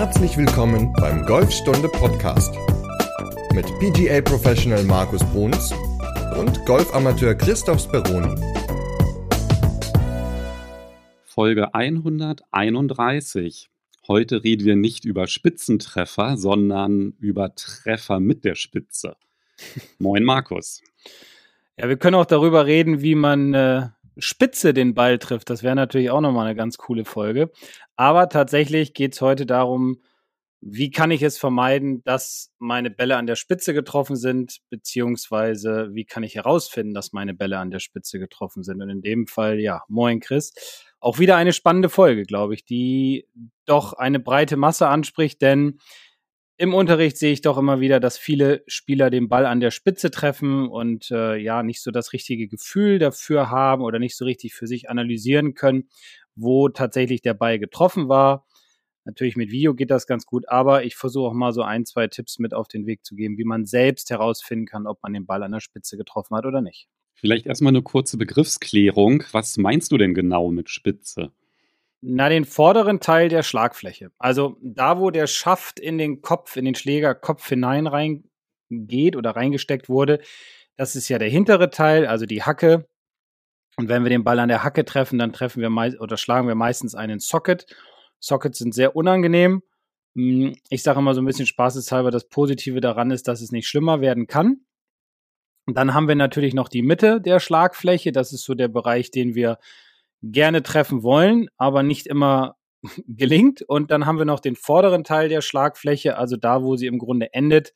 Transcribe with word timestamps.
Herzlich 0.00 0.34
willkommen 0.38 0.94
beim 0.94 1.26
Golfstunde 1.26 1.86
Podcast 1.86 2.54
mit 3.52 3.66
PGA 3.80 4.22
Professional 4.22 4.82
Markus 4.84 5.22
Bruns 5.24 5.74
und 6.38 6.64
Golfamateur 6.64 7.34
Christoph 7.34 7.82
Speroni. 7.82 8.34
Folge 11.22 11.74
131. 11.74 13.68
Heute 14.08 14.42
reden 14.42 14.64
wir 14.64 14.76
nicht 14.76 15.04
über 15.04 15.26
Spitzentreffer, 15.26 16.38
sondern 16.38 17.12
über 17.18 17.54
Treffer 17.54 18.20
mit 18.20 18.46
der 18.46 18.54
Spitze. 18.54 19.16
Moin 19.98 20.24
Markus. 20.24 20.82
Ja, 21.76 21.90
wir 21.90 21.98
können 21.98 22.16
auch 22.16 22.24
darüber 22.24 22.64
reden, 22.64 23.02
wie 23.02 23.14
man 23.14 23.52
äh, 23.52 23.88
Spitze 24.20 24.72
den 24.72 24.94
Ball 24.94 25.18
trifft. 25.18 25.50
Das 25.50 25.62
wäre 25.62 25.74
natürlich 25.74 26.10
auch 26.10 26.20
nochmal 26.20 26.46
eine 26.46 26.56
ganz 26.56 26.78
coole 26.78 27.04
Folge. 27.04 27.50
Aber 27.96 28.28
tatsächlich 28.28 28.94
geht 28.94 29.14
es 29.14 29.20
heute 29.20 29.46
darum, 29.46 30.00
wie 30.62 30.90
kann 30.90 31.10
ich 31.10 31.22
es 31.22 31.38
vermeiden, 31.38 32.02
dass 32.04 32.52
meine 32.58 32.90
Bälle 32.90 33.16
an 33.16 33.26
der 33.26 33.36
Spitze 33.36 33.72
getroffen 33.72 34.16
sind, 34.16 34.60
beziehungsweise 34.68 35.88
wie 35.92 36.04
kann 36.04 36.22
ich 36.22 36.34
herausfinden, 36.34 36.92
dass 36.92 37.12
meine 37.12 37.32
Bälle 37.32 37.58
an 37.58 37.70
der 37.70 37.78
Spitze 37.78 38.18
getroffen 38.18 38.62
sind. 38.62 38.82
Und 38.82 38.90
in 38.90 39.00
dem 39.00 39.26
Fall, 39.26 39.58
ja, 39.58 39.82
moin 39.88 40.20
Chris. 40.20 40.52
Auch 41.00 41.18
wieder 41.18 41.36
eine 41.36 41.54
spannende 41.54 41.88
Folge, 41.88 42.24
glaube 42.24 42.54
ich, 42.54 42.66
die 42.66 43.26
doch 43.64 43.94
eine 43.94 44.20
breite 44.20 44.58
Masse 44.58 44.86
anspricht, 44.86 45.40
denn 45.40 45.80
im 46.60 46.74
Unterricht 46.74 47.16
sehe 47.16 47.32
ich 47.32 47.40
doch 47.40 47.56
immer 47.56 47.80
wieder, 47.80 48.00
dass 48.00 48.18
viele 48.18 48.62
Spieler 48.66 49.08
den 49.08 49.30
Ball 49.30 49.46
an 49.46 49.60
der 49.60 49.70
Spitze 49.70 50.10
treffen 50.10 50.68
und 50.68 51.10
äh, 51.10 51.36
ja, 51.36 51.62
nicht 51.62 51.80
so 51.80 51.90
das 51.90 52.12
richtige 52.12 52.48
Gefühl 52.48 52.98
dafür 52.98 53.48
haben 53.48 53.82
oder 53.82 53.98
nicht 53.98 54.14
so 54.14 54.26
richtig 54.26 54.52
für 54.52 54.66
sich 54.66 54.90
analysieren 54.90 55.54
können, 55.54 55.88
wo 56.34 56.68
tatsächlich 56.68 57.22
der 57.22 57.32
Ball 57.32 57.58
getroffen 57.58 58.10
war. 58.10 58.46
Natürlich 59.06 59.36
mit 59.36 59.50
Video 59.50 59.74
geht 59.74 59.90
das 59.90 60.06
ganz 60.06 60.26
gut, 60.26 60.50
aber 60.50 60.84
ich 60.84 60.96
versuche 60.96 61.28
auch 61.28 61.32
mal 61.32 61.54
so 61.54 61.62
ein, 61.62 61.86
zwei 61.86 62.08
Tipps 62.08 62.38
mit 62.38 62.52
auf 62.52 62.68
den 62.68 62.84
Weg 62.84 63.06
zu 63.06 63.14
geben, 63.16 63.38
wie 63.38 63.44
man 63.44 63.64
selbst 63.64 64.10
herausfinden 64.10 64.66
kann, 64.66 64.86
ob 64.86 65.02
man 65.02 65.14
den 65.14 65.24
Ball 65.24 65.42
an 65.42 65.52
der 65.52 65.60
Spitze 65.60 65.96
getroffen 65.96 66.36
hat 66.36 66.44
oder 66.44 66.60
nicht. 66.60 66.88
Vielleicht 67.14 67.46
erstmal 67.46 67.70
eine 67.70 67.82
kurze 67.82 68.18
Begriffsklärung. 68.18 69.24
Was 69.32 69.56
meinst 69.56 69.92
du 69.92 69.96
denn 69.96 70.12
genau 70.12 70.50
mit 70.50 70.68
Spitze? 70.68 71.32
Na, 72.02 72.30
den 72.30 72.46
vorderen 72.46 73.00
Teil 73.00 73.28
der 73.28 73.42
Schlagfläche. 73.42 74.10
Also 74.18 74.56
da, 74.62 74.98
wo 74.98 75.10
der 75.10 75.26
Schaft 75.26 75.78
in 75.78 75.98
den 75.98 76.22
Kopf, 76.22 76.56
in 76.56 76.64
den 76.64 76.74
Schlägerkopf 76.74 77.46
hinein 77.46 77.86
reingeht 77.86 79.16
oder 79.16 79.36
reingesteckt 79.36 79.88
wurde, 79.90 80.20
das 80.76 80.96
ist 80.96 81.10
ja 81.10 81.18
der 81.18 81.28
hintere 81.28 81.68
Teil, 81.70 82.06
also 82.06 82.24
die 82.24 82.42
Hacke. 82.42 82.88
Und 83.76 83.88
wenn 83.88 84.02
wir 84.02 84.08
den 84.10 84.24
Ball 84.24 84.38
an 84.38 84.48
der 84.48 84.64
Hacke 84.64 84.84
treffen, 84.84 85.18
dann 85.18 85.32
treffen 85.34 85.60
wir 85.60 85.68
meist 85.70 86.00
oder 86.00 86.16
schlagen 86.16 86.48
wir 86.48 86.54
meistens 86.54 86.94
einen 86.94 87.20
Socket. 87.20 87.66
Sockets 88.18 88.58
sind 88.58 88.74
sehr 88.74 88.96
unangenehm. 88.96 89.62
Hm, 90.16 90.56
ich 90.70 90.82
sage 90.82 91.00
immer 91.00 91.14
so 91.14 91.20
ein 91.20 91.26
bisschen 91.26 91.46
spaßeshalber, 91.46 92.10
das 92.10 92.28
Positive 92.28 92.80
daran 92.80 93.10
ist, 93.10 93.28
dass 93.28 93.42
es 93.42 93.52
nicht 93.52 93.68
schlimmer 93.68 94.00
werden 94.00 94.26
kann. 94.26 94.64
Und 95.66 95.76
dann 95.76 95.92
haben 95.94 96.08
wir 96.08 96.14
natürlich 96.14 96.54
noch 96.54 96.68
die 96.68 96.82
Mitte 96.82 97.20
der 97.20 97.40
Schlagfläche. 97.40 98.10
Das 98.10 98.32
ist 98.32 98.44
so 98.44 98.54
der 98.54 98.68
Bereich, 98.68 99.10
den 99.10 99.34
wir 99.34 99.58
gerne 100.22 100.62
treffen 100.62 101.02
wollen, 101.02 101.48
aber 101.56 101.82
nicht 101.82 102.06
immer 102.06 102.56
gelingt. 103.06 103.62
Und 103.62 103.90
dann 103.90 104.06
haben 104.06 104.18
wir 104.18 104.24
noch 104.24 104.40
den 104.40 104.56
vorderen 104.56 105.04
Teil 105.04 105.28
der 105.28 105.42
Schlagfläche, 105.42 106.16
also 106.16 106.36
da, 106.36 106.62
wo 106.62 106.76
sie 106.76 106.86
im 106.86 106.98
Grunde 106.98 107.32
endet, 107.32 107.72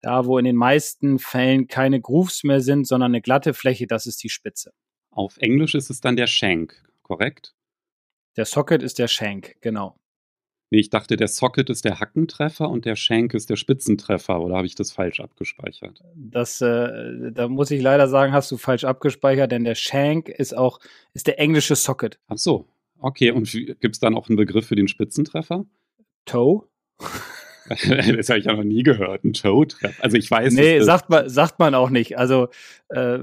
da, 0.00 0.26
wo 0.26 0.38
in 0.38 0.44
den 0.44 0.56
meisten 0.56 1.18
Fällen 1.18 1.66
keine 1.66 2.00
Grooves 2.00 2.44
mehr 2.44 2.60
sind, 2.60 2.86
sondern 2.86 3.12
eine 3.12 3.22
glatte 3.22 3.54
Fläche, 3.54 3.86
das 3.86 4.06
ist 4.06 4.22
die 4.22 4.28
Spitze. 4.28 4.72
Auf 5.10 5.36
Englisch 5.38 5.74
ist 5.74 5.90
es 5.90 6.00
dann 6.00 6.16
der 6.16 6.26
Shank, 6.26 6.82
korrekt? 7.02 7.54
Der 8.36 8.44
Socket 8.44 8.82
ist 8.82 8.98
der 8.98 9.08
Shank, 9.08 9.56
genau. 9.60 9.96
Nee, 10.74 10.80
ich 10.80 10.90
dachte, 10.90 11.16
der 11.16 11.28
Socket 11.28 11.70
ist 11.70 11.84
der 11.84 12.00
Hackentreffer 12.00 12.68
und 12.68 12.84
der 12.84 12.96
Shank 12.96 13.32
ist 13.32 13.48
der 13.48 13.54
Spitzentreffer. 13.54 14.40
Oder 14.40 14.56
habe 14.56 14.66
ich 14.66 14.74
das 14.74 14.90
falsch 14.90 15.20
abgespeichert? 15.20 16.02
Das, 16.16 16.60
äh, 16.62 17.30
da 17.30 17.46
muss 17.46 17.70
ich 17.70 17.80
leider 17.80 18.08
sagen, 18.08 18.32
hast 18.32 18.50
du 18.50 18.56
falsch 18.56 18.82
abgespeichert, 18.82 19.52
denn 19.52 19.62
der 19.62 19.76
Shank 19.76 20.28
ist 20.28 20.56
auch 20.56 20.80
ist 21.12 21.28
der 21.28 21.38
englische 21.38 21.76
Socket. 21.76 22.18
Ach 22.26 22.38
so, 22.38 22.66
okay. 22.98 23.30
Und 23.30 23.48
gibt 23.52 23.94
es 23.94 24.00
dann 24.00 24.16
auch 24.16 24.28
einen 24.28 24.34
Begriff 24.34 24.66
für 24.66 24.74
den 24.74 24.88
Spitzentreffer? 24.88 25.64
Toe? 26.24 26.64
das 27.68 28.28
habe 28.28 28.40
ich 28.40 28.46
ja 28.46 28.54
noch 28.54 28.64
nie 28.64 28.82
gehört, 28.82 29.22
ein 29.22 29.32
Toe-Treffer. 29.32 30.02
Also 30.02 30.16
ich 30.16 30.28
weiß. 30.28 30.54
Nee, 30.54 30.80
sagt 30.80 31.08
man, 31.08 31.28
sagt 31.28 31.60
man 31.60 31.76
auch 31.76 31.90
nicht. 31.90 32.18
Also 32.18 32.48
äh, 32.88 33.18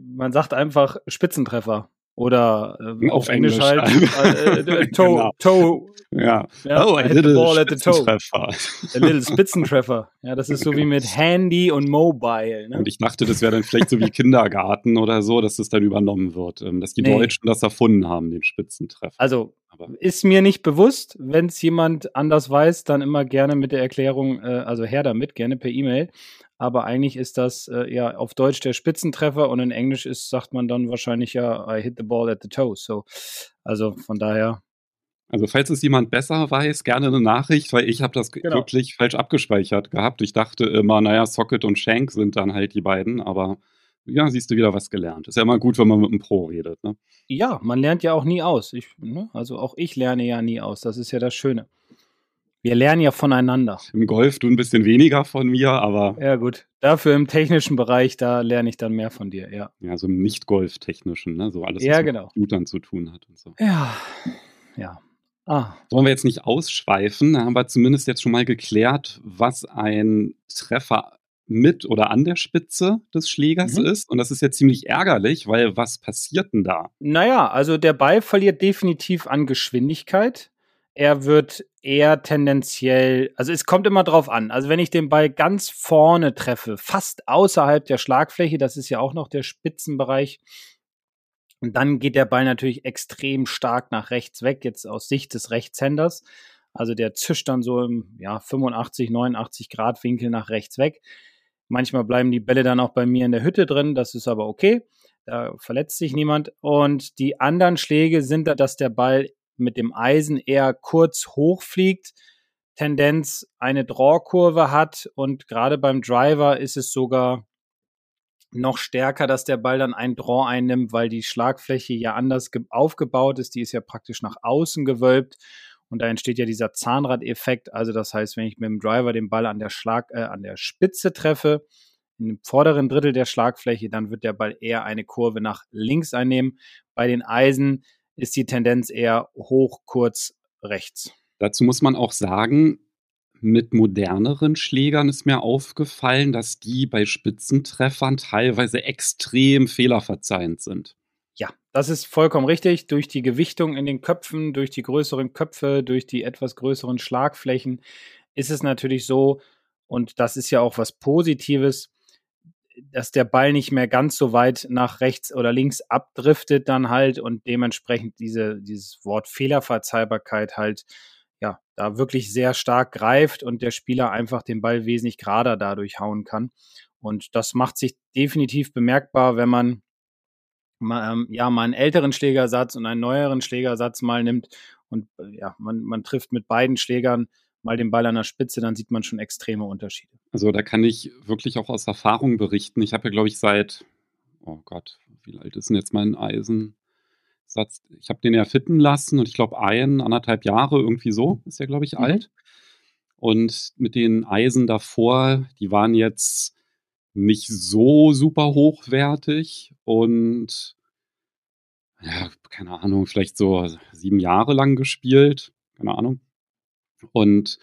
man 0.00 0.32
sagt 0.32 0.54
einfach 0.54 0.96
Spitzentreffer. 1.06 1.88
Oder 2.16 2.78
äh, 2.80 3.10
auf, 3.10 3.24
auf, 3.24 3.28
Englisch, 3.28 3.58
Englisch 3.58 4.16
halt 4.16 4.66
äh, 4.66 4.72
äh, 4.72 4.86
toe, 4.90 5.06
genau. 5.06 5.32
toe. 5.38 5.86
Ja. 6.12 6.46
ja. 6.64 6.86
Oh, 6.86 6.96
a 6.96 7.02
little 7.02 7.34
ball 7.34 7.58
at 7.58 7.68
the 7.68 7.76
toe. 7.76 8.04
A 8.06 8.48
little 8.94 9.22
Spitzentreffer. 9.22 10.08
Ja, 10.22 10.34
das 10.34 10.48
ist 10.48 10.64
so 10.64 10.74
wie 10.74 10.86
mit 10.86 11.04
Handy 11.16 11.70
und 11.70 11.88
Mobile. 11.88 12.70
Ne? 12.70 12.78
Und 12.78 12.88
ich 12.88 12.96
dachte, 12.96 13.26
das 13.26 13.42
wäre 13.42 13.52
dann 13.52 13.64
vielleicht 13.64 13.90
so 13.90 14.00
wie 14.00 14.08
Kindergarten 14.08 14.96
oder 14.96 15.20
so, 15.20 15.42
dass 15.42 15.56
das 15.56 15.68
dann 15.68 15.82
übernommen 15.82 16.34
wird, 16.34 16.62
ähm, 16.62 16.80
dass 16.80 16.94
die 16.94 17.02
nee. 17.02 17.12
Deutschen 17.12 17.46
das 17.46 17.62
erfunden 17.62 18.08
haben, 18.08 18.30
den 18.30 18.42
Spitzentreffer. 18.42 19.14
Also 19.18 19.54
ist 19.98 20.24
mir 20.24 20.40
nicht 20.40 20.62
bewusst. 20.62 21.16
Wenn 21.18 21.46
es 21.46 21.60
jemand 21.60 22.16
anders 22.16 22.48
weiß, 22.48 22.84
dann 22.84 23.02
immer 23.02 23.26
gerne 23.26 23.56
mit 23.56 23.72
der 23.72 23.80
Erklärung, 23.80 24.40
äh, 24.40 24.46
also 24.46 24.84
her 24.84 25.02
damit, 25.02 25.34
gerne 25.34 25.58
per 25.58 25.70
E-Mail 25.70 26.08
aber 26.58 26.84
eigentlich 26.84 27.16
ist 27.16 27.38
das 27.38 27.68
äh, 27.68 27.92
ja 27.92 28.16
auf 28.16 28.34
Deutsch 28.34 28.60
der 28.60 28.72
Spitzentreffer 28.72 29.50
und 29.50 29.60
in 29.60 29.70
Englisch 29.70 30.06
ist, 30.06 30.30
sagt 30.30 30.54
man 30.54 30.68
dann 30.68 30.88
wahrscheinlich 30.88 31.34
ja, 31.34 31.66
I 31.74 31.82
hit 31.82 31.94
the 31.98 32.04
ball 32.04 32.30
at 32.30 32.42
the 32.42 32.48
toe. 32.48 32.74
So, 32.76 33.04
also 33.64 33.94
von 33.96 34.18
daher. 34.18 34.62
Also 35.28 35.48
falls 35.48 35.70
es 35.70 35.82
jemand 35.82 36.10
besser 36.10 36.50
weiß, 36.50 36.84
gerne 36.84 37.08
eine 37.08 37.20
Nachricht, 37.20 37.72
weil 37.72 37.88
ich 37.88 38.00
habe 38.00 38.12
das 38.12 38.30
genau. 38.30 38.56
wirklich 38.56 38.94
falsch 38.94 39.16
abgespeichert 39.16 39.90
gehabt. 39.90 40.22
Ich 40.22 40.32
dachte 40.32 40.64
immer, 40.64 41.00
naja, 41.00 41.26
Socket 41.26 41.64
und 41.64 41.78
Shank 41.78 42.12
sind 42.12 42.36
dann 42.36 42.52
halt 42.52 42.74
die 42.74 42.80
beiden, 42.80 43.20
aber 43.20 43.58
ja, 44.04 44.30
siehst 44.30 44.50
du 44.50 44.56
wieder 44.56 44.72
was 44.72 44.88
gelernt. 44.88 45.26
Ist 45.26 45.36
ja 45.36 45.42
immer 45.42 45.58
gut, 45.58 45.78
wenn 45.78 45.88
man 45.88 45.98
mit 46.00 46.10
einem 46.10 46.20
Pro 46.20 46.46
redet. 46.46 46.82
Ne? 46.84 46.96
Ja, 47.26 47.58
man 47.62 47.80
lernt 47.80 48.04
ja 48.04 48.12
auch 48.12 48.24
nie 48.24 48.40
aus. 48.40 48.72
Ich, 48.72 48.86
ne? 48.98 49.28
Also 49.32 49.58
auch 49.58 49.74
ich 49.76 49.96
lerne 49.96 50.24
ja 50.24 50.40
nie 50.42 50.60
aus. 50.60 50.80
Das 50.80 50.96
ist 50.96 51.10
ja 51.10 51.18
das 51.18 51.34
Schöne. 51.34 51.68
Wir 52.62 52.74
lernen 52.74 53.00
ja 53.00 53.12
voneinander. 53.12 53.78
Im 53.92 54.06
Golf 54.06 54.38
du 54.38 54.48
ein 54.48 54.56
bisschen 54.56 54.84
weniger 54.84 55.24
von 55.24 55.46
mir, 55.46 55.70
aber. 55.70 56.16
Ja, 56.20 56.36
gut. 56.36 56.66
Dafür 56.80 57.14
im 57.14 57.28
technischen 57.28 57.76
Bereich, 57.76 58.16
da 58.16 58.40
lerne 58.40 58.68
ich 58.68 58.76
dann 58.76 58.92
mehr 58.92 59.10
von 59.10 59.30
dir, 59.30 59.52
ja. 59.52 59.70
Ja, 59.80 59.96
so 59.96 60.06
im 60.08 60.20
Nicht-Golf-technischen, 60.22 61.36
ne? 61.36 61.52
So 61.52 61.64
alles, 61.64 61.82
was 61.82 61.84
ja, 61.84 62.02
genau. 62.02 62.24
mit 62.24 62.32
Computern 62.32 62.66
zu 62.66 62.78
tun 62.80 63.12
hat 63.12 63.26
und 63.28 63.38
so. 63.38 63.54
Ja, 63.60 63.96
ja. 64.76 65.00
Ah. 65.46 65.76
Wollen 65.90 66.06
wir 66.06 66.10
jetzt 66.10 66.24
nicht 66.24 66.44
ausschweifen? 66.44 67.34
Da 67.34 67.40
haben 67.40 67.54
wir 67.54 67.68
zumindest 67.68 68.08
jetzt 68.08 68.20
schon 68.20 68.32
mal 68.32 68.44
geklärt, 68.44 69.20
was 69.22 69.64
ein 69.64 70.34
Treffer 70.52 71.16
mit 71.46 71.84
oder 71.84 72.10
an 72.10 72.24
der 72.24 72.34
Spitze 72.34 72.98
des 73.14 73.30
Schlägers 73.30 73.74
mhm. 73.74 73.86
ist. 73.86 74.10
Und 74.10 74.18
das 74.18 74.32
ist 74.32 74.42
jetzt 74.42 74.58
ziemlich 74.58 74.88
ärgerlich, 74.88 75.46
weil 75.46 75.76
was 75.76 75.98
passiert 75.98 76.52
denn 76.52 76.64
da? 76.64 76.90
Naja, 76.98 77.48
also 77.48 77.78
der 77.78 77.92
Ball 77.92 78.22
verliert 78.22 78.60
definitiv 78.60 79.28
an 79.28 79.46
Geschwindigkeit 79.46 80.50
er 80.96 81.24
wird 81.24 81.62
eher 81.82 82.22
tendenziell, 82.22 83.30
also 83.36 83.52
es 83.52 83.66
kommt 83.66 83.86
immer 83.86 84.02
drauf 84.02 84.30
an. 84.30 84.50
Also 84.50 84.70
wenn 84.70 84.78
ich 84.78 84.88
den 84.88 85.10
Ball 85.10 85.28
ganz 85.28 85.68
vorne 85.68 86.34
treffe, 86.34 86.78
fast 86.78 87.28
außerhalb 87.28 87.84
der 87.84 87.98
Schlagfläche, 87.98 88.56
das 88.56 88.78
ist 88.78 88.88
ja 88.88 88.98
auch 88.98 89.12
noch 89.12 89.28
der 89.28 89.42
Spitzenbereich, 89.42 90.40
und 91.60 91.76
dann 91.76 91.98
geht 91.98 92.14
der 92.14 92.24
Ball 92.24 92.44
natürlich 92.44 92.84
extrem 92.84 93.46
stark 93.46 93.90
nach 93.90 94.10
rechts 94.10 94.42
weg, 94.42 94.64
jetzt 94.64 94.86
aus 94.86 95.08
Sicht 95.08 95.34
des 95.34 95.50
Rechtshänders. 95.50 96.22
Also 96.72 96.94
der 96.94 97.14
zischt 97.14 97.48
dann 97.48 97.62
so 97.62 97.82
im 97.82 98.16
ja, 98.18 98.40
85, 98.40 99.10
89 99.10 99.68
Grad 99.70 100.02
Winkel 100.04 100.30
nach 100.30 100.48
rechts 100.50 100.78
weg. 100.78 101.00
Manchmal 101.68 102.04
bleiben 102.04 102.30
die 102.30 102.40
Bälle 102.40 102.62
dann 102.62 102.80
auch 102.80 102.90
bei 102.90 103.06
mir 103.06 103.26
in 103.26 103.32
der 103.32 103.42
Hütte 103.42 103.66
drin, 103.66 103.94
das 103.94 104.14
ist 104.14 104.28
aber 104.28 104.46
okay. 104.46 104.82
Da 105.24 105.54
verletzt 105.58 105.98
sich 105.98 106.14
niemand. 106.14 106.52
Und 106.60 107.18
die 107.18 107.40
anderen 107.40 107.76
Schläge 107.76 108.22
sind 108.22 108.46
da, 108.46 108.54
dass 108.54 108.76
der 108.76 108.90
Ball 108.90 109.28
mit 109.56 109.76
dem 109.76 109.94
Eisen 109.94 110.38
eher 110.38 110.74
kurz 110.74 111.26
hochfliegt, 111.28 112.12
Tendenz 112.76 113.46
eine 113.58 113.84
Drawkurve 113.84 114.70
hat 114.70 115.08
und 115.14 115.48
gerade 115.48 115.78
beim 115.78 116.02
Driver 116.02 116.58
ist 116.60 116.76
es 116.76 116.92
sogar 116.92 117.46
noch 118.52 118.78
stärker, 118.78 119.26
dass 119.26 119.44
der 119.44 119.56
Ball 119.56 119.78
dann 119.78 119.94
ein 119.94 120.14
Draw 120.14 120.46
einnimmt, 120.46 120.92
weil 120.92 121.08
die 121.08 121.22
Schlagfläche 121.22 121.94
ja 121.94 122.14
anders 122.14 122.50
aufgebaut 122.70 123.38
ist. 123.38 123.54
Die 123.54 123.60
ist 123.60 123.72
ja 123.72 123.80
praktisch 123.80 124.22
nach 124.22 124.36
außen 124.42 124.84
gewölbt 124.84 125.36
und 125.88 126.00
da 126.00 126.06
entsteht 126.06 126.38
ja 126.38 126.46
dieser 126.46 126.72
Zahnradeffekt. 126.72 127.72
Also 127.72 127.92
das 127.92 128.14
heißt, 128.14 128.36
wenn 128.36 128.46
ich 128.46 128.58
mit 128.58 128.68
dem 128.68 128.78
Driver 128.78 129.12
den 129.12 129.28
Ball 129.28 129.46
an 129.46 129.58
der 129.58 129.70
Schlag, 129.70 130.10
äh, 130.10 130.22
an 130.22 130.42
der 130.42 130.56
Spitze 130.56 131.12
treffe, 131.12 131.66
im 132.18 132.40
vorderen 132.42 132.88
Drittel 132.88 133.12
der 133.12 133.26
Schlagfläche, 133.26 133.90
dann 133.90 134.10
wird 134.10 134.24
der 134.24 134.32
Ball 134.32 134.56
eher 134.60 134.84
eine 134.84 135.04
Kurve 135.04 135.40
nach 135.40 135.64
links 135.70 136.14
einnehmen. 136.14 136.58
Bei 136.94 137.06
den 137.06 137.22
Eisen 137.22 137.84
ist 138.16 138.34
die 138.36 138.46
Tendenz 138.46 138.90
eher 138.90 139.28
hoch, 139.36 139.80
kurz, 139.84 140.34
rechts. 140.62 141.12
Dazu 141.38 141.64
muss 141.64 141.82
man 141.82 141.96
auch 141.96 142.12
sagen, 142.12 142.80
mit 143.40 143.74
moderneren 143.74 144.56
Schlägern 144.56 145.08
ist 145.08 145.26
mir 145.26 145.42
aufgefallen, 145.42 146.32
dass 146.32 146.58
die 146.58 146.86
bei 146.86 147.04
Spitzentreffern 147.04 148.16
teilweise 148.16 148.82
extrem 148.82 149.68
fehlerverzeihend 149.68 150.62
sind. 150.62 150.96
Ja, 151.34 151.50
das 151.72 151.90
ist 151.90 152.06
vollkommen 152.06 152.46
richtig. 152.46 152.86
Durch 152.86 153.08
die 153.08 153.22
Gewichtung 153.22 153.76
in 153.76 153.84
den 153.84 154.00
Köpfen, 154.00 154.54
durch 154.54 154.70
die 154.70 154.82
größeren 154.82 155.34
Köpfe, 155.34 155.82
durch 155.82 156.06
die 156.06 156.22
etwas 156.22 156.56
größeren 156.56 156.98
Schlagflächen 156.98 157.82
ist 158.34 158.50
es 158.50 158.62
natürlich 158.62 159.06
so, 159.06 159.40
und 159.86 160.18
das 160.18 160.36
ist 160.36 160.50
ja 160.50 160.60
auch 160.60 160.78
was 160.78 160.92
Positives, 160.92 161.90
dass 162.92 163.10
der 163.10 163.24
Ball 163.24 163.52
nicht 163.52 163.72
mehr 163.72 163.88
ganz 163.88 164.16
so 164.16 164.32
weit 164.32 164.66
nach 164.68 165.00
rechts 165.00 165.34
oder 165.34 165.52
links 165.52 165.80
abdriftet 165.82 166.68
dann 166.68 166.90
halt 166.90 167.18
und 167.18 167.46
dementsprechend 167.46 168.18
diese, 168.18 168.60
dieses 168.60 169.00
Wort 169.04 169.28
Fehlerverzeihbarkeit 169.28 170.56
halt 170.56 170.84
ja, 171.40 171.60
da 171.76 171.98
wirklich 171.98 172.32
sehr 172.32 172.54
stark 172.54 172.92
greift 172.92 173.42
und 173.42 173.62
der 173.62 173.70
Spieler 173.70 174.10
einfach 174.10 174.42
den 174.42 174.60
Ball 174.60 174.86
wesentlich 174.86 175.18
gerader 175.18 175.56
dadurch 175.56 176.00
hauen 176.00 176.24
kann. 176.24 176.50
Und 177.00 177.34
das 177.34 177.54
macht 177.54 177.76
sich 177.76 177.96
definitiv 178.14 178.72
bemerkbar, 178.72 179.36
wenn 179.36 179.48
man 179.48 179.82
ähm, 180.80 181.26
ja, 181.30 181.48
mal 181.50 181.62
einen 181.62 181.72
älteren 181.72 182.12
Schlägersatz 182.12 182.76
und 182.76 182.86
einen 182.86 183.00
neueren 183.00 183.40
Schlägersatz 183.40 184.02
mal 184.02 184.22
nimmt 184.22 184.48
und 184.88 185.08
äh, 185.18 185.38
ja, 185.38 185.54
man, 185.58 185.82
man 185.82 186.04
trifft 186.04 186.32
mit 186.32 186.46
beiden 186.46 186.76
Schlägern 186.76 187.28
mal 187.66 187.76
den 187.76 187.90
Ball 187.90 188.06
an 188.06 188.14
der 188.14 188.24
Spitze, 188.24 188.62
dann 188.62 188.74
sieht 188.74 188.90
man 188.90 189.02
schon 189.02 189.18
extreme 189.18 189.64
Unterschiede. 189.64 190.12
Also 190.32 190.50
da 190.50 190.62
kann 190.62 190.82
ich 190.84 191.10
wirklich 191.26 191.58
auch 191.58 191.68
aus 191.68 191.86
Erfahrung 191.86 192.38
berichten. 192.38 192.80
Ich 192.80 192.94
habe 192.94 193.08
ja, 193.08 193.10
glaube 193.10 193.28
ich, 193.28 193.38
seit, 193.38 193.84
oh 194.40 194.60
Gott, 194.64 194.98
wie 195.24 195.38
alt 195.38 195.56
ist 195.56 195.68
denn 195.68 195.76
jetzt 195.76 195.92
mein 195.92 196.14
Eisen? 196.14 196.76
Satz, 197.46 197.82
ich 198.00 198.08
habe 198.08 198.20
den 198.20 198.34
ja 198.34 198.44
fitten 198.44 198.80
lassen 198.80 199.18
und 199.18 199.28
ich 199.28 199.34
glaube 199.34 199.60
ein, 199.60 200.00
anderthalb 200.00 200.44
Jahre 200.44 200.80
irgendwie 200.80 201.12
so 201.12 201.40
ist 201.44 201.60
er, 201.60 201.66
glaube 201.66 201.84
ich, 201.84 201.92
mhm. 201.92 202.04
alt. 202.04 202.30
Und 203.18 203.72
mit 203.76 203.94
den 203.94 204.24
Eisen 204.24 204.66
davor, 204.66 205.46
die 205.60 205.70
waren 205.70 205.94
jetzt 205.94 206.54
nicht 207.14 207.48
so 207.48 208.12
super 208.12 208.48
hochwertig 208.48 209.74
und 209.84 210.76
ja, 212.02 212.30
keine 212.50 212.78
Ahnung, 212.80 213.06
vielleicht 213.06 213.38
so 213.38 213.66
sieben 213.92 214.20
Jahre 214.20 214.52
lang 214.52 214.76
gespielt, 214.76 215.52
keine 215.76 215.96
Ahnung. 215.96 216.20
Und 217.12 217.58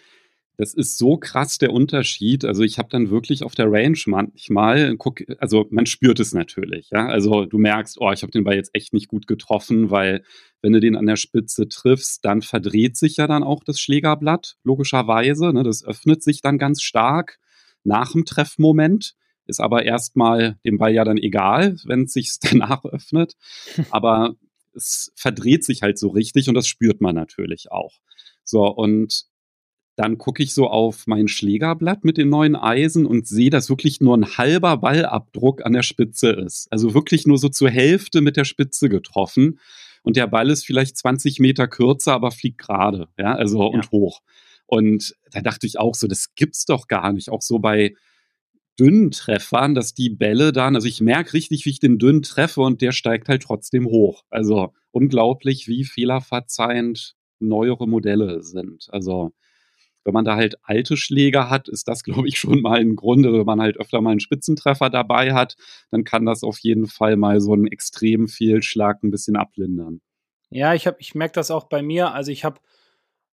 das 0.58 0.74
ist 0.74 0.98
so 0.98 1.18
krass 1.18 1.58
der 1.58 1.74
Unterschied. 1.74 2.46
Also 2.46 2.64
ich 2.64 2.78
habe 2.78 2.90
dann 2.90 3.10
wirklich 3.10 3.44
auf 3.44 3.56
der 3.56 3.72
Range 3.72 3.98
manchmal, 4.06 4.96
guck, 4.98 5.24
also 5.40 5.66
man 5.72 5.88
spürt 5.88 6.20
es 6.20 6.34
natürlich, 6.34 6.92
ja. 6.92 7.08
Also 7.08 7.46
du 7.46 7.58
merkst, 7.58 7.98
oh, 8.00 8.12
ich 8.12 8.22
habe 8.22 8.32
den 8.32 8.44
Ball 8.44 8.56
jetzt 8.56 8.70
echt 8.74 8.94
nicht 8.94 9.08
gut 9.08 9.26
getroffen, 9.26 9.90
weil 9.90 10.24
wenn 10.62 10.74
du 10.74 10.80
den 10.80 10.96
an 10.96 11.08
der 11.08 11.16
Spitze 11.16 11.68
triffst, 11.68 12.24
dann 12.24 12.42
verdreht 12.42 12.98
sich 12.98 13.18
ja 13.18 13.26
dann 13.26 13.44
auch 13.44 13.64
das 13.64 13.80
Schlägerblatt, 13.80 14.56
logischerweise. 14.64 15.52
Ne? 15.54 15.64
Das 15.64 15.84
öffnet 15.84 16.22
sich 16.22 16.42
dann 16.42 16.60
ganz 16.60 16.84
stark 16.84 17.40
nach 17.84 18.12
dem 18.12 18.26
Treffmoment. 18.26 19.16
Ist 19.46 19.60
aber 19.60 19.84
erstmal 19.84 20.58
dem 20.64 20.78
Ball 20.78 20.94
ja 20.94 21.04
dann 21.04 21.18
egal, 21.18 21.78
wenn 21.86 22.04
es 22.04 22.14
sich 22.14 22.38
danach 22.42 22.86
öffnet. 22.86 23.34
Aber 23.92 24.36
es 24.76 25.12
verdreht 25.16 25.66
sich 25.66 25.82
halt 25.82 26.00
so 26.00 26.10
richtig 26.10 26.48
und 26.48 26.56
das 26.56 26.68
spürt 26.68 27.02
man 27.02 27.16
natürlich 27.16 27.72
auch. 27.72 28.00
So, 28.44 28.68
und 28.68 29.25
dann 29.95 30.18
gucke 30.18 30.42
ich 30.42 30.54
so 30.54 30.68
auf 30.68 31.06
mein 31.06 31.28
Schlägerblatt 31.28 32.04
mit 32.04 32.18
den 32.18 32.30
neuen 32.30 32.56
Eisen 32.56 33.06
und 33.06 33.28
sehe, 33.28 33.51
dass 33.51 33.69
wirklich 33.69 34.01
nur 34.01 34.18
ein 34.18 34.38
halber 34.38 34.78
Ballabdruck 34.78 35.63
an 35.66 35.74
der 35.74 35.84
Spitze 35.84 36.31
ist. 36.31 36.68
Also 36.72 36.94
wirklich 36.94 37.28
nur 37.28 37.38
so 37.38 37.50
zur 37.50 37.69
Hälfte 37.69 38.22
mit 38.22 38.36
der 38.36 38.45
Spitze 38.45 38.90
getroffen. 38.90 39.60
Und 40.01 40.18
der 40.18 40.28
Ball 40.28 40.50
ist 40.50 40.66
vielleicht 40.66 40.98
20 40.98 41.40
Meter 41.40 41.68
kürzer, 41.68 42.13
aber 42.13 42.31
fliegt 42.31 42.57
gerade, 42.57 43.07
ja, 43.18 43.36
also 43.36 43.60
ja. 43.60 43.68
und 43.68 43.92
hoch. 43.92 44.22
Und 44.66 45.16
da 45.31 45.42
dachte 45.42 45.68
ich 45.68 45.78
auch 45.78 45.94
so, 45.94 46.07
das 46.07 46.34
gibt's 46.36 46.66
doch 46.66 46.88
gar 46.88 47.13
nicht. 47.13 47.30
Auch 47.30 47.42
so 47.42 47.60
bei 47.60 47.96
dünnen 48.80 49.12
Treffern, 49.12 49.75
dass 49.75 49.94
die 49.94 50.10
Bälle 50.10 50.51
dann, 50.51 50.75
also 50.75 50.88
ich 50.88 51.00
merke 51.00 51.34
richtig, 51.34 51.66
wie 51.66 51.69
ich 51.69 51.80
den 51.80 52.00
dünnen 52.00 52.24
treffe 52.24 52.62
und 52.62 52.81
der 52.81 52.92
steigt 52.92 53.30
halt 53.30 53.44
trotzdem 53.44 53.86
hoch. 53.86 54.24
Also 54.30 54.74
unglaublich, 54.92 55.68
wie 55.68 55.84
fehlerverzeihend 55.84 57.16
neuere 57.40 57.88
Modelle 57.88 58.42
sind. 58.44 58.88
Also 58.92 59.34
wenn 60.04 60.14
man 60.14 60.26
da 60.26 60.36
halt 60.36 60.56
alte 60.64 60.98
Schläger 60.98 61.50
hat, 61.50 61.70
ist 61.70 61.88
das, 61.88 62.04
glaube 62.04 62.28
ich, 62.28 62.38
schon 62.38 62.62
mal 62.62 62.80
ein 62.80 62.96
Grund. 62.96 63.26
Also 63.26 63.40
wenn 63.40 63.46
man 63.46 63.62
halt 63.62 63.78
öfter 63.78 64.02
mal 64.02 64.12
einen 64.12 64.20
Spitzentreffer 64.20 64.90
dabei 64.90 65.34
hat, 65.34 65.56
dann 65.92 66.04
kann 66.04 66.26
das 66.26 66.44
auf 66.44 66.60
jeden 66.60 66.88
Fall 66.88 67.16
mal 67.16 67.40
so 67.42 67.54
einen 67.54 67.68
extremen 67.68 68.28
Fehlschlag 68.28 69.04
ein 69.04 69.12
bisschen 69.12 69.36
ablindern. 69.36 70.02
Ja, 70.50 70.74
ich, 70.74 70.88
ich 71.00 71.16
merke 71.16 71.34
das 71.34 71.52
auch 71.52 71.66
bei 71.66 71.82
mir. 71.82 72.14
Also 72.14 72.32
ich 72.32 72.44
habe 72.44 72.60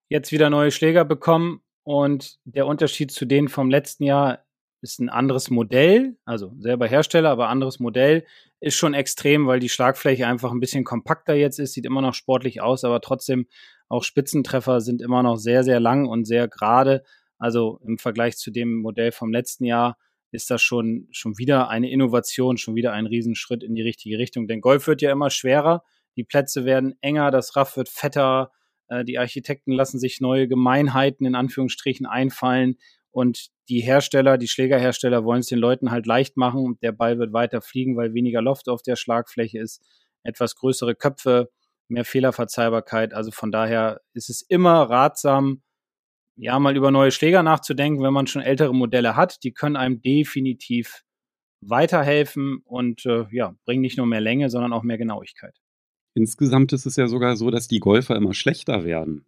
jetzt 0.09 0.33
wieder 0.33 0.51
neue 0.51 0.71
Schläger 0.71 1.05
bekommen 1.05 1.61
und 1.83 2.39
der 2.45 2.67
Unterschied 2.67 3.11
zu 3.11 3.27
denen 3.27 3.49
vom 3.49 3.71
letzten 3.71 4.05
Jahr 4.05 4.45
ist 4.83 4.99
ein 4.99 5.11
anderes 5.11 5.51
Modell, 5.51 6.17
also 6.25 6.53
selber 6.59 6.87
Hersteller, 6.87 7.31
aber 7.31 7.49
anderes 7.49 7.81
Modell, 7.81 8.25
ist 8.61 8.77
schon 8.77 8.95
extrem, 8.95 9.47
weil 9.47 9.61
die 9.61 9.69
Schlagfläche 9.69 10.27
einfach 10.27 10.53
ein 10.53 10.61
bisschen 10.61 10.85
kompakter 10.85 11.35
jetzt 11.35 11.59
ist, 11.59 11.75
sieht 11.75 11.85
immer 11.85 12.01
noch 12.01 12.15
sportlich 12.15 12.63
aus, 12.63 12.85
aber 12.85 13.01
trotzdem 13.01 13.47
auch 13.91 14.05
Spitzentreffer 14.05 14.81
sind 14.81 15.03
immer 15.03 15.23
noch 15.23 15.37
sehr, 15.37 15.65
sehr 15.65 15.81
lang 15.81 16.07
und 16.07 16.25
sehr 16.25 16.49
gerade. 16.49 17.03
Also 17.39 17.81
im 17.85 17.99
Vergleich 17.99 18.37
zu 18.37 18.51
dem 18.51 18.77
Modell 18.77 19.11
vom 19.11 19.33
letzten 19.33 19.65
Jahr 19.65 19.99
ist 20.31 20.49
das 20.49 20.63
schon, 20.63 21.09
schon 21.11 21.39
wieder 21.39 21.69
eine 21.69 21.91
Innovation, 21.91 22.57
schon 22.57 22.77
wieder 22.77 22.93
ein 22.93 23.07
Riesenschritt 23.07 23.65
in 23.65 23.75
die 23.75 23.83
richtige 23.83 24.17
Richtung. 24.17 24.47
Denn 24.47 24.61
Golf 24.61 24.87
wird 24.87 25.03
ja 25.03 25.11
immer 25.11 25.29
schwerer, 25.29 25.83
die 26.17 26.23
Plätze 26.23 26.65
werden 26.65 26.95
enger, 27.01 27.33
das 27.33 27.57
Raff 27.57 27.77
wird 27.77 27.89
fetter, 27.89 28.53
äh, 28.87 29.05
die 29.05 29.19
Architekten 29.19 29.73
lassen 29.73 29.99
sich 29.99 30.21
neue 30.21 30.47
Gemeinheiten 30.47 31.27
in 31.27 31.35
Anführungsstrichen 31.35 32.07
einfallen 32.07 32.77
und 33.11 33.49
die 33.69 33.81
Hersteller, 33.81 34.39
die 34.39 34.47
Schlägerhersteller 34.47 35.25
wollen 35.25 35.41
es 35.41 35.49
den 35.49 35.59
Leuten 35.59 35.91
halt 35.91 36.07
leicht 36.07 36.37
machen. 36.37 36.79
Der 36.81 36.93
Ball 36.93 37.19
wird 37.19 37.33
weiter 37.33 37.61
fliegen, 37.61 37.97
weil 37.97 38.15
weniger 38.15 38.41
Loft 38.41 38.69
auf 38.69 38.83
der 38.83 38.95
Schlagfläche 38.95 39.59
ist, 39.59 39.83
etwas 40.23 40.55
größere 40.55 40.95
Köpfe, 40.95 41.51
mehr 41.91 42.05
Fehlerverzeihbarkeit. 42.05 43.15
Also 43.15 43.31
von 43.31 43.51
daher 43.51 44.01
ist 44.15 44.31
es 44.31 44.43
immer 44.43 44.83
ratsam, 44.83 45.63
ja, 46.37 46.59
mal 46.59 46.77
über 46.77 46.91
neue 46.91 47.11
Schläger 47.11 47.43
nachzudenken, 47.43 48.03
wenn 48.03 48.13
man 48.13 48.27
schon 48.27 48.43
ältere 48.43 48.75
Modelle 48.75 49.17
hat. 49.17 49.43
Die 49.45 49.53
können 49.53 49.77
einem 49.77 50.01
definitiv 50.01 51.03
weiterhelfen 51.61 52.63
und 52.65 53.05
äh, 53.05 53.27
ja, 53.31 53.55
bringen 53.65 53.83
nicht 53.83 53.99
nur 53.99 54.07
mehr 54.07 54.21
Länge, 54.21 54.49
sondern 54.49 54.73
auch 54.73 54.83
mehr 54.83 54.99
Genauigkeit. 54.99 55.55
Insgesamt 56.15 56.73
ist 56.73 56.87
es 56.87 56.97
ja 56.97 57.07
sogar 57.07 57.37
so, 57.37 57.51
dass 57.51 57.69
die 57.69 57.79
Golfer 57.79 58.17
immer 58.17 58.35
schlechter 58.35 58.85
werden. 58.85 59.27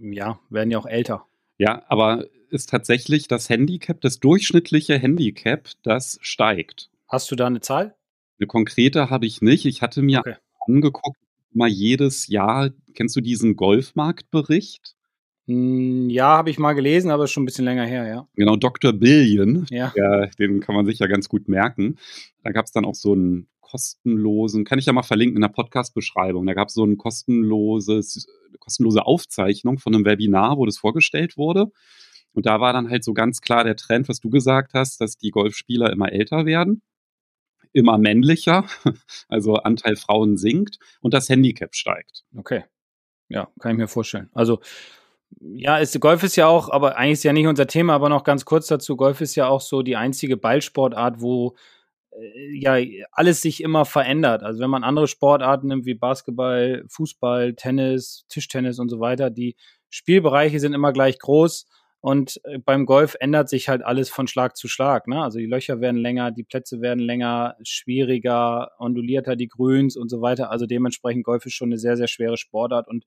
Ja, 0.00 0.40
werden 0.48 0.70
ja 0.70 0.78
auch 0.78 0.86
älter. 0.86 1.26
Ja, 1.58 1.84
aber 1.88 2.26
ist 2.50 2.70
tatsächlich 2.70 3.28
das 3.28 3.48
Handicap, 3.48 4.00
das 4.00 4.20
durchschnittliche 4.20 4.98
Handicap, 4.98 5.68
das 5.82 6.18
steigt. 6.22 6.90
Hast 7.08 7.30
du 7.30 7.36
da 7.36 7.46
eine 7.46 7.60
Zahl? 7.60 7.96
Eine 8.38 8.46
konkrete 8.46 9.10
habe 9.10 9.26
ich 9.26 9.42
nicht. 9.42 9.64
Ich 9.66 9.82
hatte 9.82 10.02
mir 10.02 10.20
okay. 10.20 10.36
angeguckt, 10.66 11.18
mal 11.56 11.68
jedes 11.68 12.28
Jahr, 12.28 12.70
kennst 12.94 13.16
du 13.16 13.20
diesen 13.20 13.56
Golfmarktbericht? 13.56 14.94
Hm, 15.46 16.10
ja, 16.10 16.36
habe 16.36 16.50
ich 16.50 16.58
mal 16.58 16.72
gelesen, 16.72 17.10
aber 17.10 17.24
ist 17.24 17.30
schon 17.30 17.44
ein 17.44 17.46
bisschen 17.46 17.64
länger 17.64 17.84
her, 17.84 18.06
ja. 18.06 18.28
Genau, 18.34 18.56
Dr. 18.56 18.92
Billion, 18.92 19.66
ja. 19.70 19.92
Der, 19.96 20.30
den 20.38 20.60
kann 20.60 20.74
man 20.74 20.86
sich 20.86 20.98
ja 20.98 21.06
ganz 21.06 21.28
gut 21.28 21.48
merken. 21.48 21.96
Da 22.42 22.50
gab 22.50 22.66
es 22.66 22.72
dann 22.72 22.84
auch 22.84 22.94
so 22.94 23.12
einen 23.12 23.48
kostenlosen, 23.60 24.64
kann 24.64 24.78
ich 24.78 24.86
ja 24.86 24.92
mal 24.92 25.02
verlinken 25.02 25.36
in 25.36 25.42
der 25.42 25.48
Podcast-Beschreibung. 25.48 26.46
Da 26.46 26.54
gab 26.54 26.68
es 26.68 26.74
so 26.74 26.84
ein 26.84 26.96
kostenloses, 26.96 28.26
kostenlose 28.58 29.04
Aufzeichnung 29.06 29.78
von 29.78 29.94
einem 29.94 30.04
Webinar, 30.04 30.56
wo 30.56 30.66
das 30.66 30.78
vorgestellt 30.78 31.36
wurde. 31.36 31.66
Und 32.32 32.46
da 32.46 32.60
war 32.60 32.72
dann 32.72 32.90
halt 32.90 33.02
so 33.02 33.14
ganz 33.14 33.40
klar 33.40 33.64
der 33.64 33.76
Trend, 33.76 34.08
was 34.08 34.20
du 34.20 34.30
gesagt 34.30 34.74
hast, 34.74 35.00
dass 35.00 35.16
die 35.16 35.30
Golfspieler 35.30 35.92
immer 35.92 36.12
älter 36.12 36.44
werden 36.44 36.82
immer 37.76 37.98
männlicher, 37.98 38.64
also 39.28 39.54
Anteil 39.54 39.96
Frauen 39.96 40.36
sinkt 40.36 40.78
und 41.00 41.14
das 41.14 41.28
Handicap 41.28 41.74
steigt. 41.74 42.24
Okay. 42.36 42.64
Ja, 43.28 43.48
kann 43.60 43.72
ich 43.72 43.78
mir 43.78 43.88
vorstellen. 43.88 44.30
Also, 44.34 44.60
ja, 45.40 45.78
ist, 45.78 45.98
Golf 46.00 46.22
ist 46.22 46.36
ja 46.36 46.46
auch, 46.46 46.70
aber 46.70 46.96
eigentlich 46.96 47.14
ist 47.14 47.24
ja 47.24 47.32
nicht 47.32 47.46
unser 47.46 47.66
Thema, 47.66 47.94
aber 47.94 48.08
noch 48.08 48.24
ganz 48.24 48.44
kurz 48.44 48.68
dazu, 48.68 48.96
Golf 48.96 49.20
ist 49.20 49.34
ja 49.34 49.48
auch 49.48 49.60
so 49.60 49.82
die 49.82 49.96
einzige 49.96 50.36
Ballsportart, 50.36 51.20
wo 51.20 51.56
äh, 52.12 52.58
ja 52.58 52.76
alles 53.12 53.42
sich 53.42 53.62
immer 53.62 53.84
verändert. 53.84 54.42
Also 54.42 54.60
wenn 54.60 54.70
man 54.70 54.84
andere 54.84 55.08
Sportarten 55.08 55.68
nimmt 55.68 55.86
wie 55.86 55.94
Basketball, 55.94 56.84
Fußball, 56.88 57.54
Tennis, 57.54 58.24
Tischtennis 58.28 58.78
und 58.78 58.88
so 58.88 59.00
weiter, 59.00 59.30
die 59.30 59.56
Spielbereiche 59.90 60.60
sind 60.60 60.72
immer 60.72 60.92
gleich 60.92 61.18
groß 61.18 61.66
und 62.00 62.40
äh, 62.44 62.58
beim 62.58 62.86
Golf 62.86 63.16
ändert 63.20 63.48
sich 63.48 63.68
halt 63.68 63.82
alles 63.82 64.10
von 64.10 64.28
Schlag 64.28 64.56
zu 64.56 64.68
Schlag. 64.68 65.08
Ne? 65.08 65.22
Also 65.22 65.38
die 65.38 65.46
Löcher 65.46 65.80
werden 65.80 66.00
länger, 66.00 66.30
die 66.30 66.44
Plätze 66.44 66.80
werden 66.80 67.00
länger, 67.00 67.56
schwieriger, 67.62 68.70
ondulierter 68.78 69.36
die 69.36 69.48
Grüns 69.48 69.96
und 69.96 70.08
so 70.08 70.20
weiter. 70.20 70.50
Also 70.50 70.66
dementsprechend 70.66 71.24
Golf 71.24 71.46
ist 71.46 71.54
schon 71.54 71.68
eine 71.68 71.78
sehr, 71.78 71.96
sehr 71.96 72.08
schwere 72.08 72.36
Sportart 72.36 72.88
und 72.88 73.04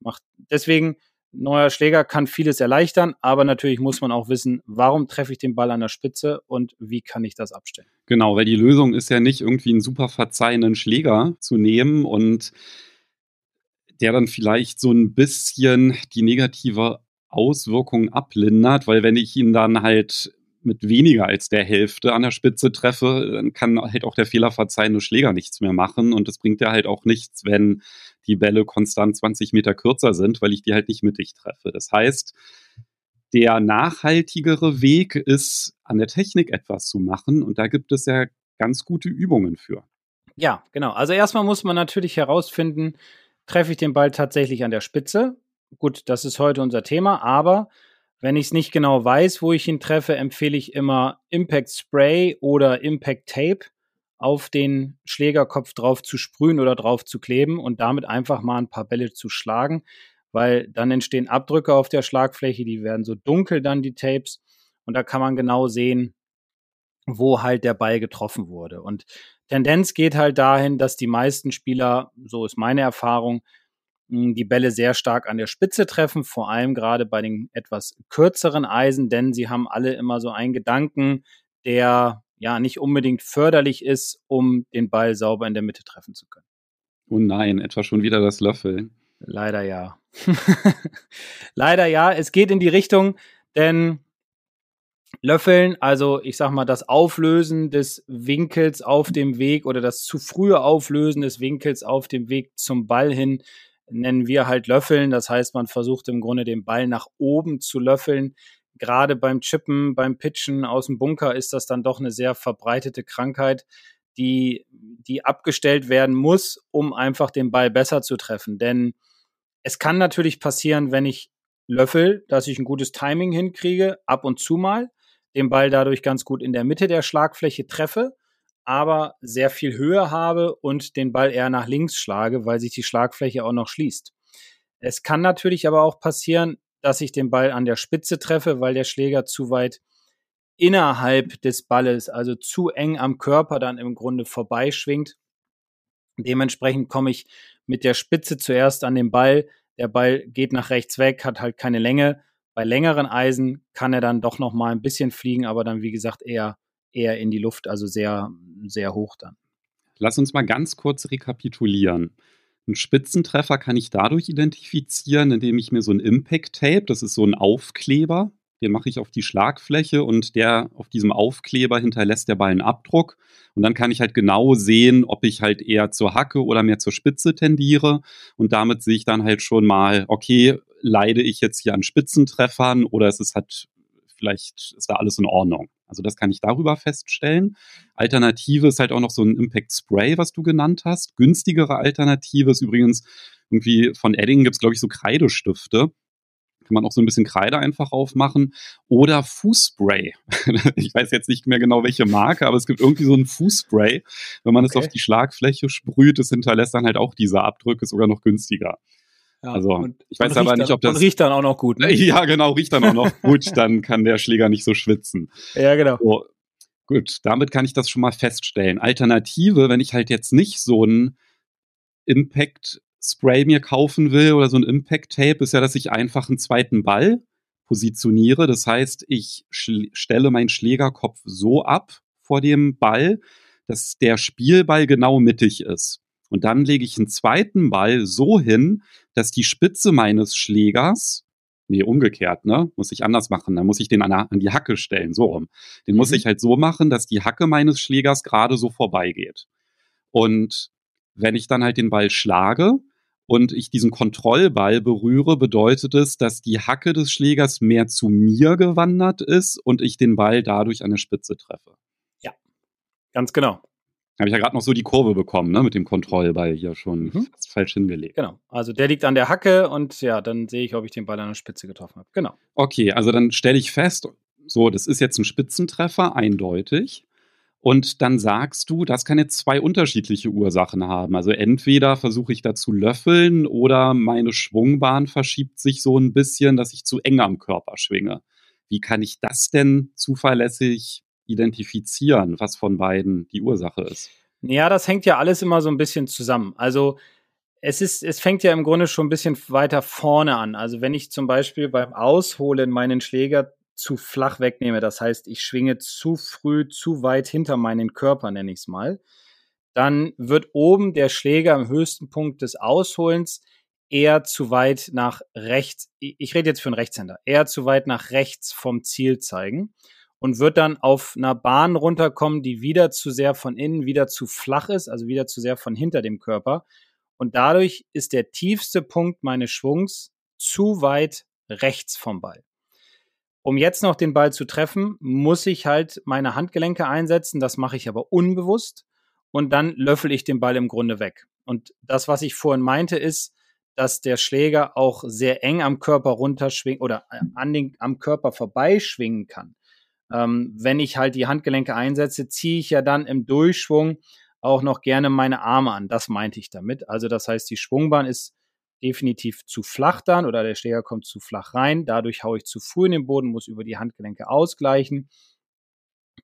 macht 0.00 0.22
deswegen 0.50 0.96
neuer 1.32 1.70
Schläger 1.70 2.04
kann 2.04 2.26
vieles 2.26 2.60
erleichtern, 2.60 3.14
aber 3.20 3.44
natürlich 3.44 3.78
muss 3.78 4.00
man 4.00 4.10
auch 4.10 4.28
wissen, 4.28 4.62
warum 4.66 5.06
treffe 5.06 5.32
ich 5.32 5.38
den 5.38 5.54
Ball 5.54 5.70
an 5.70 5.80
der 5.80 5.88
Spitze 5.88 6.40
und 6.46 6.74
wie 6.78 7.02
kann 7.02 7.24
ich 7.24 7.34
das 7.34 7.52
abstellen. 7.52 7.88
Genau, 8.06 8.36
weil 8.36 8.44
die 8.44 8.56
Lösung 8.56 8.94
ist 8.94 9.10
ja 9.10 9.20
nicht 9.20 9.40
irgendwie 9.40 9.70
einen 9.70 9.80
super 9.80 10.08
verzeihenden 10.08 10.74
Schläger 10.74 11.34
zu 11.38 11.56
nehmen 11.56 12.04
und 12.04 12.52
der 14.00 14.12
dann 14.12 14.26
vielleicht 14.26 14.80
so 14.80 14.90
ein 14.90 15.14
bisschen 15.14 15.96
die 16.14 16.22
negative 16.22 17.00
Auswirkungen 17.30 18.12
ablindert, 18.12 18.86
weil 18.86 19.02
wenn 19.02 19.16
ich 19.16 19.34
ihn 19.36 19.52
dann 19.52 19.82
halt 19.82 20.32
mit 20.62 20.86
weniger 20.86 21.26
als 21.26 21.48
der 21.48 21.64
Hälfte 21.64 22.12
an 22.12 22.22
der 22.22 22.32
Spitze 22.32 22.70
treffe, 22.70 23.30
dann 23.32 23.52
kann 23.52 23.80
halt 23.80 24.04
auch 24.04 24.14
der 24.14 24.26
fehlerverzeihende 24.26 25.00
Schläger 25.00 25.32
nichts 25.32 25.60
mehr 25.60 25.72
machen. 25.72 26.12
Und 26.12 26.28
es 26.28 26.38
bringt 26.38 26.60
ja 26.60 26.70
halt 26.70 26.86
auch 26.86 27.04
nichts, 27.04 27.44
wenn 27.44 27.82
die 28.26 28.36
Bälle 28.36 28.64
konstant 28.64 29.16
20 29.16 29.52
Meter 29.52 29.74
kürzer 29.74 30.12
sind, 30.12 30.42
weil 30.42 30.52
ich 30.52 30.62
die 30.62 30.74
halt 30.74 30.88
nicht 30.88 31.02
mittig 31.02 31.32
treffe. 31.34 31.70
Das 31.72 31.90
heißt, 31.90 32.34
der 33.32 33.60
nachhaltigere 33.60 34.82
Weg 34.82 35.14
ist, 35.14 35.74
an 35.84 35.98
der 35.98 36.08
Technik 36.08 36.52
etwas 36.52 36.86
zu 36.86 36.98
machen. 36.98 37.42
Und 37.42 37.58
da 37.58 37.68
gibt 37.68 37.92
es 37.92 38.04
ja 38.06 38.26
ganz 38.58 38.84
gute 38.84 39.08
Übungen 39.08 39.56
für. 39.56 39.84
Ja, 40.36 40.64
genau. 40.72 40.90
Also 40.90 41.12
erstmal 41.12 41.44
muss 41.44 41.64
man 41.64 41.76
natürlich 41.76 42.16
herausfinden, 42.16 42.94
treffe 43.46 43.72
ich 43.72 43.78
den 43.78 43.92
Ball 43.92 44.10
tatsächlich 44.10 44.64
an 44.64 44.70
der 44.70 44.80
Spitze? 44.80 45.36
Gut, 45.78 46.02
das 46.08 46.24
ist 46.24 46.38
heute 46.38 46.62
unser 46.62 46.82
Thema, 46.82 47.22
aber 47.22 47.68
wenn 48.20 48.36
ich 48.36 48.46
es 48.46 48.52
nicht 48.52 48.72
genau 48.72 49.04
weiß, 49.04 49.40
wo 49.40 49.52
ich 49.52 49.66
ihn 49.68 49.80
treffe, 49.80 50.16
empfehle 50.16 50.56
ich 50.56 50.74
immer 50.74 51.20
Impact 51.30 51.70
Spray 51.70 52.36
oder 52.40 52.82
Impact 52.82 53.28
Tape 53.28 53.60
auf 54.18 54.50
den 54.50 54.98
Schlägerkopf 55.04 55.72
drauf 55.72 56.02
zu 56.02 56.18
sprühen 56.18 56.60
oder 56.60 56.74
drauf 56.74 57.04
zu 57.04 57.18
kleben 57.18 57.58
und 57.58 57.80
damit 57.80 58.04
einfach 58.04 58.42
mal 58.42 58.58
ein 58.58 58.68
paar 58.68 58.84
Bälle 58.84 59.12
zu 59.12 59.30
schlagen, 59.30 59.82
weil 60.32 60.68
dann 60.68 60.90
entstehen 60.90 61.28
Abdrücke 61.28 61.72
auf 61.72 61.88
der 61.88 62.02
Schlagfläche, 62.02 62.64
die 62.64 62.82
werden 62.82 63.04
so 63.04 63.14
dunkel 63.14 63.62
dann 63.62 63.80
die 63.80 63.94
Tapes 63.94 64.42
und 64.84 64.94
da 64.94 65.02
kann 65.02 65.20
man 65.22 65.36
genau 65.36 65.68
sehen, 65.68 66.14
wo 67.06 67.42
halt 67.42 67.64
der 67.64 67.74
Ball 67.74 68.00
getroffen 68.00 68.48
wurde. 68.48 68.82
Und 68.82 69.06
Tendenz 69.48 69.94
geht 69.94 70.14
halt 70.14 70.36
dahin, 70.36 70.78
dass 70.78 70.96
die 70.96 71.06
meisten 71.06 71.52
Spieler, 71.52 72.12
so 72.26 72.44
ist 72.44 72.58
meine 72.58 72.82
Erfahrung, 72.82 73.42
die 74.10 74.44
Bälle 74.44 74.70
sehr 74.70 74.94
stark 74.94 75.28
an 75.28 75.38
der 75.38 75.46
Spitze 75.46 75.86
treffen, 75.86 76.24
vor 76.24 76.50
allem 76.50 76.74
gerade 76.74 77.06
bei 77.06 77.22
den 77.22 77.48
etwas 77.52 77.96
kürzeren 78.08 78.64
Eisen, 78.64 79.08
denn 79.08 79.32
sie 79.32 79.48
haben 79.48 79.68
alle 79.68 79.94
immer 79.94 80.20
so 80.20 80.30
einen 80.30 80.52
Gedanken, 80.52 81.24
der 81.64 82.22
ja 82.38 82.58
nicht 82.58 82.80
unbedingt 82.80 83.22
förderlich 83.22 83.84
ist, 83.84 84.20
um 84.26 84.66
den 84.74 84.90
Ball 84.90 85.14
sauber 85.14 85.46
in 85.46 85.54
der 85.54 85.62
Mitte 85.62 85.84
treffen 85.84 86.14
zu 86.14 86.26
können. 86.26 86.46
Oh 87.08 87.18
nein, 87.18 87.58
etwa 87.58 87.82
schon 87.82 88.02
wieder 88.02 88.20
das 88.20 88.40
Löffeln. 88.40 88.90
Leider 89.20 89.62
ja. 89.62 89.98
Leider 91.54 91.86
ja, 91.86 92.12
es 92.12 92.32
geht 92.32 92.50
in 92.50 92.60
die 92.60 92.68
Richtung, 92.68 93.16
denn 93.54 94.00
Löffeln, 95.22 95.76
also 95.80 96.22
ich 96.22 96.36
sag 96.36 96.50
mal, 96.50 96.64
das 96.64 96.88
Auflösen 96.88 97.70
des 97.70 98.04
Winkels 98.06 98.80
auf 98.80 99.12
dem 99.12 99.38
Weg 99.38 99.66
oder 99.66 99.80
das 99.80 100.02
zu 100.04 100.18
frühe 100.18 100.60
Auflösen 100.60 101.20
des 101.20 101.40
Winkels 101.40 101.82
auf 101.82 102.08
dem 102.08 102.30
Weg 102.30 102.52
zum 102.56 102.86
Ball 102.86 103.12
hin 103.12 103.42
nennen 103.90 104.26
wir 104.26 104.46
halt 104.46 104.66
Löffeln. 104.66 105.10
Das 105.10 105.28
heißt, 105.28 105.54
man 105.54 105.66
versucht 105.66 106.08
im 106.08 106.20
Grunde 106.20 106.44
den 106.44 106.64
Ball 106.64 106.86
nach 106.86 107.06
oben 107.18 107.60
zu 107.60 107.78
löffeln. 107.78 108.34
Gerade 108.78 109.16
beim 109.16 109.40
Chippen, 109.40 109.94
beim 109.94 110.18
Pitchen 110.18 110.64
aus 110.64 110.86
dem 110.86 110.98
Bunker 110.98 111.34
ist 111.34 111.52
das 111.52 111.66
dann 111.66 111.82
doch 111.82 112.00
eine 112.00 112.10
sehr 112.10 112.34
verbreitete 112.34 113.04
Krankheit, 113.04 113.66
die, 114.16 114.66
die 114.70 115.24
abgestellt 115.24 115.88
werden 115.88 116.14
muss, 116.14 116.58
um 116.70 116.92
einfach 116.92 117.30
den 117.30 117.50
Ball 117.50 117.70
besser 117.70 118.02
zu 118.02 118.16
treffen. 118.16 118.58
Denn 118.58 118.94
es 119.62 119.78
kann 119.78 119.98
natürlich 119.98 120.40
passieren, 120.40 120.92
wenn 120.92 121.06
ich 121.06 121.30
löffel, 121.66 122.24
dass 122.28 122.46
ich 122.46 122.58
ein 122.58 122.64
gutes 122.64 122.92
Timing 122.92 123.32
hinkriege, 123.32 123.98
ab 124.06 124.24
und 124.24 124.40
zu 124.40 124.56
mal, 124.56 124.90
den 125.36 125.50
Ball 125.50 125.70
dadurch 125.70 126.02
ganz 126.02 126.24
gut 126.24 126.42
in 126.42 126.52
der 126.52 126.64
Mitte 126.64 126.86
der 126.86 127.02
Schlagfläche 127.02 127.66
treffe 127.66 128.16
aber 128.64 129.14
sehr 129.20 129.50
viel 129.50 129.76
Höhe 129.76 130.10
habe 130.10 130.54
und 130.56 130.96
den 130.96 131.12
Ball 131.12 131.32
eher 131.32 131.50
nach 131.50 131.66
links 131.66 131.96
schlage, 131.96 132.44
weil 132.44 132.60
sich 132.60 132.72
die 132.72 132.82
Schlagfläche 132.82 133.44
auch 133.44 133.52
noch 133.52 133.68
schließt. 133.68 134.12
Es 134.80 135.02
kann 135.02 135.20
natürlich 135.20 135.66
aber 135.66 135.82
auch 135.82 136.00
passieren, 136.00 136.58
dass 136.82 137.00
ich 137.00 137.12
den 137.12 137.30
Ball 137.30 137.52
an 137.52 137.64
der 137.64 137.76
Spitze 137.76 138.18
treffe, 138.18 138.60
weil 138.60 138.74
der 138.74 138.84
Schläger 138.84 139.24
zu 139.24 139.50
weit 139.50 139.80
innerhalb 140.56 141.40
des 141.42 141.62
Balles, 141.66 142.08
also 142.08 142.34
zu 142.34 142.68
eng 142.68 142.98
am 142.98 143.18
Körper 143.18 143.58
dann 143.58 143.78
im 143.78 143.94
Grunde 143.94 144.24
vorbeischwingt. 144.24 145.16
Dementsprechend 146.18 146.88
komme 146.88 147.10
ich 147.10 147.26
mit 147.66 147.84
der 147.84 147.94
Spitze 147.94 148.36
zuerst 148.36 148.84
an 148.84 148.94
den 148.94 149.10
Ball. 149.10 149.48
Der 149.78 149.88
Ball 149.88 150.26
geht 150.26 150.52
nach 150.52 150.70
rechts 150.70 150.98
weg, 150.98 151.24
hat 151.24 151.40
halt 151.40 151.56
keine 151.56 151.78
Länge. 151.78 152.22
Bei 152.54 152.64
längeren 152.64 153.06
Eisen 153.06 153.64
kann 153.72 153.92
er 153.92 154.00
dann 154.00 154.20
doch 154.20 154.38
noch 154.38 154.52
mal 154.52 154.72
ein 154.72 154.82
bisschen 154.82 155.10
fliegen, 155.10 155.46
aber 155.46 155.64
dann 155.64 155.82
wie 155.82 155.92
gesagt 155.92 156.22
eher 156.24 156.58
eher 156.92 157.18
in 157.18 157.30
die 157.30 157.38
Luft, 157.38 157.68
also 157.68 157.86
sehr, 157.86 158.30
sehr 158.66 158.94
hoch 158.94 159.16
dann. 159.16 159.36
Lass 159.98 160.18
uns 160.18 160.32
mal 160.32 160.42
ganz 160.42 160.76
kurz 160.76 161.10
rekapitulieren. 161.10 162.14
Einen 162.66 162.76
Spitzentreffer 162.76 163.58
kann 163.58 163.76
ich 163.76 163.90
dadurch 163.90 164.28
identifizieren, 164.28 165.32
indem 165.32 165.58
ich 165.58 165.72
mir 165.72 165.82
so 165.82 165.92
ein 165.92 166.00
Impact 166.00 166.54
Tape, 166.54 166.84
das 166.86 167.02
ist 167.02 167.14
so 167.14 167.24
ein 167.24 167.34
Aufkleber, 167.34 168.32
den 168.62 168.72
mache 168.72 168.88
ich 168.88 168.98
auf 168.98 169.10
die 169.10 169.22
Schlagfläche 169.22 170.04
und 170.04 170.34
der 170.34 170.70
auf 170.74 170.88
diesem 170.88 171.12
Aufkleber 171.12 171.78
hinterlässt 171.78 172.28
der 172.28 172.34
Ball 172.34 172.50
einen 172.50 172.60
Abdruck. 172.60 173.16
Und 173.54 173.62
dann 173.62 173.74
kann 173.74 173.90
ich 173.90 174.00
halt 174.00 174.14
genau 174.14 174.54
sehen, 174.54 175.04
ob 175.04 175.24
ich 175.24 175.40
halt 175.40 175.62
eher 175.62 175.90
zur 175.90 176.14
Hacke 176.14 176.44
oder 176.44 176.62
mehr 176.62 176.78
zur 176.78 176.92
Spitze 176.92 177.34
tendiere. 177.34 178.02
Und 178.36 178.52
damit 178.52 178.82
sehe 178.82 178.96
ich 178.96 179.04
dann 179.04 179.24
halt 179.24 179.42
schon 179.42 179.64
mal, 179.64 180.04
okay, 180.08 180.58
leide 180.82 181.22
ich 181.22 181.40
jetzt 181.40 181.60
hier 181.60 181.74
an 181.74 181.82
Spitzentreffern 181.82 182.84
oder 182.84 183.08
ist 183.08 183.20
es 183.20 183.34
halt, 183.34 183.68
vielleicht 184.20 184.74
ist 184.76 184.88
da 184.88 184.94
alles 184.94 185.18
in 185.18 185.26
Ordnung. 185.26 185.68
Also 185.88 186.02
das 186.02 186.14
kann 186.14 186.30
ich 186.30 186.40
darüber 186.40 186.76
feststellen. 186.76 187.56
Alternative 187.96 188.68
ist 188.68 188.78
halt 188.78 188.92
auch 188.92 189.00
noch 189.00 189.10
so 189.10 189.24
ein 189.24 189.36
Impact 189.36 189.72
Spray, 189.72 190.16
was 190.18 190.30
du 190.30 190.42
genannt 190.42 190.82
hast. 190.84 191.16
Günstigere 191.16 191.76
Alternative 191.76 192.50
ist 192.50 192.60
übrigens 192.60 193.02
irgendwie 193.50 193.92
von 193.98 194.14
Edding 194.14 194.44
gibt 194.44 194.54
es, 194.54 194.60
glaube 194.60 194.74
ich, 194.74 194.80
so 194.80 194.86
Kreidestifte. 194.86 195.90
Kann 196.64 196.74
man 196.74 196.84
auch 196.84 196.92
so 196.92 197.00
ein 197.02 197.06
bisschen 197.06 197.24
Kreide 197.24 197.58
einfach 197.58 197.90
aufmachen. 197.90 198.54
Oder 198.86 199.24
Fußspray. 199.24 200.14
ich 200.76 200.94
weiß 200.94 201.10
jetzt 201.10 201.28
nicht 201.28 201.48
mehr 201.48 201.58
genau, 201.58 201.82
welche 201.82 202.06
Marke, 202.06 202.46
aber 202.46 202.56
es 202.56 202.66
gibt 202.66 202.80
irgendwie 202.80 203.04
so 203.04 203.14
ein 203.14 203.26
Fußspray. 203.26 204.04
Wenn 204.44 204.54
man 204.54 204.64
es 204.64 204.76
okay. 204.76 204.84
auf 204.84 204.88
die 204.88 205.00
Schlagfläche 205.00 205.68
sprüht, 205.68 206.20
das 206.20 206.28
hinterlässt 206.28 206.74
dann 206.74 206.84
halt 206.84 206.96
auch 206.96 207.14
diese 207.14 207.40
Abdrücke, 207.40 207.86
sogar 207.86 208.06
noch 208.06 208.20
günstiger. 208.20 208.78
Ja, 209.42 209.52
also 209.52 209.70
und, 209.70 210.04
ich 210.10 210.18
weiß 210.18 210.36
aber 210.36 210.56
nicht, 210.56 210.70
ob 210.70 210.80
das. 210.80 210.96
Und 210.96 211.00
riecht 211.00 211.18
dann 211.20 211.32
auch 211.32 211.42
noch 211.42 211.56
gut. 211.56 211.78
Ne? 211.78 211.92
Ja, 211.94 212.24
genau, 212.24 212.52
riecht 212.52 212.72
dann 212.72 212.84
auch 212.84 212.92
noch 212.92 213.10
gut. 213.22 213.56
Dann 213.56 213.80
kann 213.82 214.04
der 214.04 214.18
Schläger 214.18 214.48
nicht 214.48 214.64
so 214.64 214.74
schwitzen. 214.74 215.30
Ja, 215.54 215.76
genau. 215.76 215.98
So, 215.98 216.24
gut, 216.86 217.18
damit 217.22 217.50
kann 217.50 217.64
ich 217.64 217.72
das 217.72 217.88
schon 217.88 218.02
mal 218.02 218.12
feststellen. 218.12 218.78
Alternative, 218.78 219.68
wenn 219.68 219.80
ich 219.80 219.94
halt 219.94 220.10
jetzt 220.10 220.32
nicht 220.32 220.60
so 220.60 220.84
ein 220.84 221.16
Impact 222.04 222.82
Spray 223.02 223.46
mir 223.46 223.60
kaufen 223.60 224.12
will 224.12 224.34
oder 224.34 224.50
so 224.50 224.58
ein 224.58 224.62
Impact 224.62 225.12
Tape, 225.12 225.38
ist 225.42 225.52
ja, 225.52 225.60
dass 225.60 225.74
ich 225.74 225.90
einfach 225.90 226.28
einen 226.28 226.38
zweiten 226.38 226.82
Ball 226.82 227.22
positioniere. 227.66 228.46
Das 228.46 228.66
heißt, 228.66 229.06
ich 229.08 229.46
stelle 229.50 230.30
meinen 230.30 230.50
Schlägerkopf 230.50 231.20
so 231.24 231.62
ab 231.64 232.00
vor 232.20 232.42
dem 232.42 232.76
Ball, 232.76 233.20
dass 233.66 233.96
der 233.96 234.18
Spielball 234.18 234.86
genau 234.86 235.18
mittig 235.18 235.62
ist. 235.62 236.02
Und 236.30 236.44
dann 236.44 236.64
lege 236.64 236.84
ich 236.84 236.96
einen 236.96 237.08
zweiten 237.08 237.70
Ball 237.70 238.06
so 238.06 238.40
hin, 238.40 238.82
dass 239.14 239.32
die 239.32 239.44
Spitze 239.44 239.92
meines 239.92 240.36
Schlägers, 240.36 241.26
nee, 241.68 241.82
umgekehrt, 241.82 242.44
ne, 242.44 242.70
muss 242.76 242.92
ich 242.92 243.04
anders 243.04 243.30
machen, 243.30 243.56
dann 243.56 243.66
muss 243.66 243.80
ich 243.80 243.88
den 243.88 244.00
an, 244.00 244.12
an 244.12 244.38
die 244.38 244.50
Hacke 244.50 244.76
stellen, 244.76 245.12
so 245.12 245.24
rum. 245.24 245.48
Den 245.86 245.94
mhm. 245.94 245.98
muss 245.98 246.12
ich 246.12 246.26
halt 246.26 246.40
so 246.40 246.56
machen, 246.56 246.88
dass 246.88 247.06
die 247.06 247.22
Hacke 247.22 247.46
meines 247.46 247.80
Schlägers 247.80 248.22
gerade 248.22 248.56
so 248.56 248.70
vorbeigeht. 248.70 249.46
Und 250.12 250.70
wenn 251.14 251.34
ich 251.34 251.48
dann 251.48 251.64
halt 251.64 251.76
den 251.76 251.90
Ball 251.90 252.10
schlage 252.10 252.74
und 253.26 253.52
ich 253.52 253.70
diesen 253.70 253.90
Kontrollball 253.90 254.80
berühre, 254.80 255.36
bedeutet 255.36 255.94
es, 255.94 256.16
dass 256.16 256.42
die 256.42 256.60
Hacke 256.60 256.92
des 256.92 257.10
Schlägers 257.10 257.60
mehr 257.60 257.88
zu 257.88 258.08
mir 258.08 258.56
gewandert 258.56 259.20
ist 259.20 259.58
und 259.58 259.82
ich 259.82 259.96
den 259.96 260.14
Ball 260.14 260.44
dadurch 260.44 260.84
an 260.84 260.90
der 260.90 260.96
Spitze 260.96 261.36
treffe. 261.36 261.74
Ja, 262.22 262.32
ganz 263.12 263.32
genau 263.32 263.60
habe 264.20 264.28
ich 264.28 264.32
ja 264.32 264.38
gerade 264.38 264.54
noch 264.54 264.62
so 264.62 264.72
die 264.72 264.82
Kurve 264.82 265.14
bekommen, 265.14 265.50
ne, 265.50 265.62
mit 265.62 265.74
dem 265.74 265.84
Kontrollball 265.84 266.54
hier 266.54 266.74
schon 266.74 267.10
mhm. 267.12 267.28
falsch 267.48 267.74
hingelegt. 267.74 268.16
Genau. 268.16 268.38
Also 268.48 268.72
der 268.72 268.88
liegt 268.88 269.04
an 269.04 269.14
der 269.14 269.28
Hacke 269.28 269.68
und 269.68 270.00
ja, 270.00 270.20
dann 270.20 270.48
sehe 270.48 270.64
ich, 270.64 270.74
ob 270.74 270.84
ich 270.84 270.90
den 270.90 271.06
Ball 271.06 271.18
an 271.18 271.28
der 271.28 271.34
Spitze 271.34 271.66
getroffen 271.66 271.96
habe. 271.96 272.08
Genau. 272.12 272.34
Okay, 272.54 272.92
also 272.92 273.12
dann 273.12 273.32
stelle 273.32 273.58
ich 273.58 273.72
fest, 273.72 274.08
so, 274.46 274.70
das 274.70 274.86
ist 274.86 275.00
jetzt 275.00 275.18
ein 275.18 275.24
Spitzentreffer, 275.24 276.16
eindeutig. 276.16 277.04
Und 277.62 278.00
dann 278.00 278.18
sagst 278.18 278.70
du, 278.70 278.86
das 278.86 279.04
kann 279.04 279.18
jetzt 279.18 279.36
zwei 279.36 279.60
unterschiedliche 279.60 280.30
Ursachen 280.30 280.84
haben. 280.84 281.14
Also 281.14 281.30
entweder 281.30 281.96
versuche 281.96 282.32
ich 282.32 282.40
da 282.40 282.54
zu 282.54 282.72
löffeln 282.72 283.46
oder 283.46 283.92
meine 283.92 284.32
Schwungbahn 284.32 285.06
verschiebt 285.06 285.60
sich 285.60 285.82
so 285.82 285.98
ein 285.98 286.14
bisschen, 286.14 286.56
dass 286.56 286.72
ich 286.72 286.84
zu 286.84 287.00
eng 287.00 287.20
am 287.20 287.38
Körper 287.38 287.74
schwinge. 287.76 288.22
Wie 288.70 288.80
kann 288.80 289.02
ich 289.02 289.20
das 289.20 289.50
denn 289.50 289.90
zuverlässig 289.94 291.02
identifizieren, 291.30 292.38
was 292.38 292.56
von 292.56 292.78
beiden 292.78 293.28
die 293.28 293.42
Ursache 293.42 293.82
ist? 293.82 294.10
Ja, 294.42 294.68
das 294.68 294.88
hängt 294.88 295.04
ja 295.04 295.18
alles 295.18 295.42
immer 295.42 295.60
so 295.60 295.68
ein 295.68 295.76
bisschen 295.76 296.06
zusammen. 296.06 296.54
Also 296.56 296.98
es 297.60 297.82
ist, 297.82 298.02
es 298.02 298.20
fängt 298.20 298.42
ja 298.42 298.52
im 298.52 298.64
Grunde 298.64 298.86
schon 298.86 299.06
ein 299.06 299.10
bisschen 299.10 299.36
weiter 299.48 299.82
vorne 299.82 300.36
an. 300.36 300.54
Also 300.54 300.80
wenn 300.80 300.94
ich 300.94 301.10
zum 301.10 301.26
Beispiel 301.26 301.68
beim 301.68 301.92
Ausholen 301.92 302.70
meinen 302.70 303.00
Schläger 303.00 303.52
zu 303.74 303.96
flach 303.96 304.40
wegnehme, 304.40 304.80
das 304.80 305.00
heißt, 305.00 305.28
ich 305.28 305.42
schwinge 305.42 305.78
zu 305.78 306.16
früh, 306.16 306.68
zu 306.68 307.02
weit 307.02 307.28
hinter 307.28 307.56
meinen 307.56 307.92
Körper, 307.92 308.30
nenne 308.30 308.52
ich 308.52 308.60
es 308.60 308.68
mal, 308.68 309.00
dann 309.74 310.12
wird 310.16 310.48
oben 310.52 310.94
der 310.94 311.08
Schläger 311.08 311.54
am 311.54 311.68
höchsten 311.68 312.08
Punkt 312.08 312.42
des 312.42 312.56
Ausholens 312.56 313.42
eher 313.90 314.22
zu 314.24 314.50
weit 314.50 314.90
nach 314.92 315.20
rechts, 315.34 315.90
ich 315.98 316.34
rede 316.34 316.48
jetzt 316.48 316.60
für 316.60 316.68
einen 316.68 316.74
Rechtshänder, 316.74 317.18
eher 317.24 317.46
zu 317.46 317.64
weit 317.64 317.86
nach 317.86 318.10
rechts 318.10 318.52
vom 318.52 318.84
Ziel 318.84 319.18
zeigen. 319.18 319.74
Und 320.20 320.38
wird 320.38 320.58
dann 320.58 320.76
auf 320.76 321.14
einer 321.16 321.34
Bahn 321.34 321.74
runterkommen, 321.74 322.42
die 322.42 322.60
wieder 322.60 322.90
zu 322.90 323.10
sehr 323.10 323.34
von 323.34 323.56
innen, 323.56 323.86
wieder 323.86 324.06
zu 324.06 324.26
flach 324.26 324.68
ist, 324.68 324.88
also 324.88 325.06
wieder 325.06 325.26
zu 325.26 325.40
sehr 325.40 325.56
von 325.56 325.74
hinter 325.74 326.02
dem 326.02 326.20
Körper. 326.20 326.64
Und 327.16 327.34
dadurch 327.34 327.86
ist 327.92 328.12
der 328.12 328.30
tiefste 328.30 328.82
Punkt 328.82 329.22
meines 329.24 329.50
Schwungs 329.50 330.12
zu 330.38 330.82
weit 330.82 331.26
rechts 331.48 331.96
vom 331.96 332.20
Ball. 332.20 332.44
Um 333.42 333.56
jetzt 333.56 333.82
noch 333.82 333.96
den 333.96 334.12
Ball 334.12 334.32
zu 334.32 334.44
treffen, 334.44 334.96
muss 335.00 335.46
ich 335.46 335.64
halt 335.66 336.02
meine 336.04 336.34
Handgelenke 336.34 336.86
einsetzen. 336.86 337.40
Das 337.40 337.56
mache 337.56 337.76
ich 337.76 337.88
aber 337.88 338.12
unbewusst. 338.12 338.84
Und 339.32 339.50
dann 339.50 339.74
löffel 339.76 340.12
ich 340.12 340.24
den 340.24 340.40
Ball 340.40 340.56
im 340.56 340.68
Grunde 340.68 340.98
weg. 341.00 341.26
Und 341.44 341.72
das, 341.82 342.08
was 342.08 342.20
ich 342.20 342.34
vorhin 342.34 342.62
meinte, 342.62 342.98
ist, 342.98 343.32
dass 343.76 344.02
der 344.02 344.18
Schläger 344.18 344.76
auch 344.76 345.04
sehr 345.06 345.42
eng 345.42 345.62
am 345.62 345.78
Körper 345.78 346.10
runterschwingen 346.10 346.80
oder 346.80 347.06
äh, 347.10 347.20
an 347.34 347.52
den, 347.52 347.76
am 347.78 347.98
Körper 347.98 348.32
vorbeischwingen 348.32 349.26
kann. 349.26 349.54
Ähm, 350.12 350.54
wenn 350.58 350.80
ich 350.80 350.96
halt 350.96 351.14
die 351.14 351.26
Handgelenke 351.26 351.74
einsetze, 351.74 352.28
ziehe 352.28 352.58
ich 352.58 352.70
ja 352.70 352.82
dann 352.82 353.06
im 353.06 353.26
Durchschwung 353.26 353.98
auch 354.40 354.62
noch 354.62 354.80
gerne 354.80 355.10
meine 355.10 355.42
Arme 355.42 355.72
an. 355.72 355.88
Das 355.88 356.08
meinte 356.08 356.40
ich 356.40 356.50
damit. 356.50 356.88
Also 356.88 357.08
das 357.08 357.28
heißt, 357.28 357.48
die 357.50 357.56
Schwungbahn 357.56 358.06
ist 358.06 358.34
definitiv 358.82 359.44
zu 359.44 359.62
flach 359.62 360.00
dann 360.00 360.24
oder 360.26 360.42
der 360.42 360.54
Schläger 360.54 360.82
kommt 360.82 361.04
zu 361.06 361.20
flach 361.20 361.54
rein. 361.54 361.84
Dadurch 361.84 362.24
haue 362.24 362.38
ich 362.38 362.44
zu 362.44 362.60
früh 362.60 362.86
in 362.86 362.92
den 362.92 363.06
Boden, 363.06 363.28
muss 363.28 363.46
über 363.46 363.64
die 363.64 363.76
Handgelenke 363.76 364.28
ausgleichen. 364.28 365.08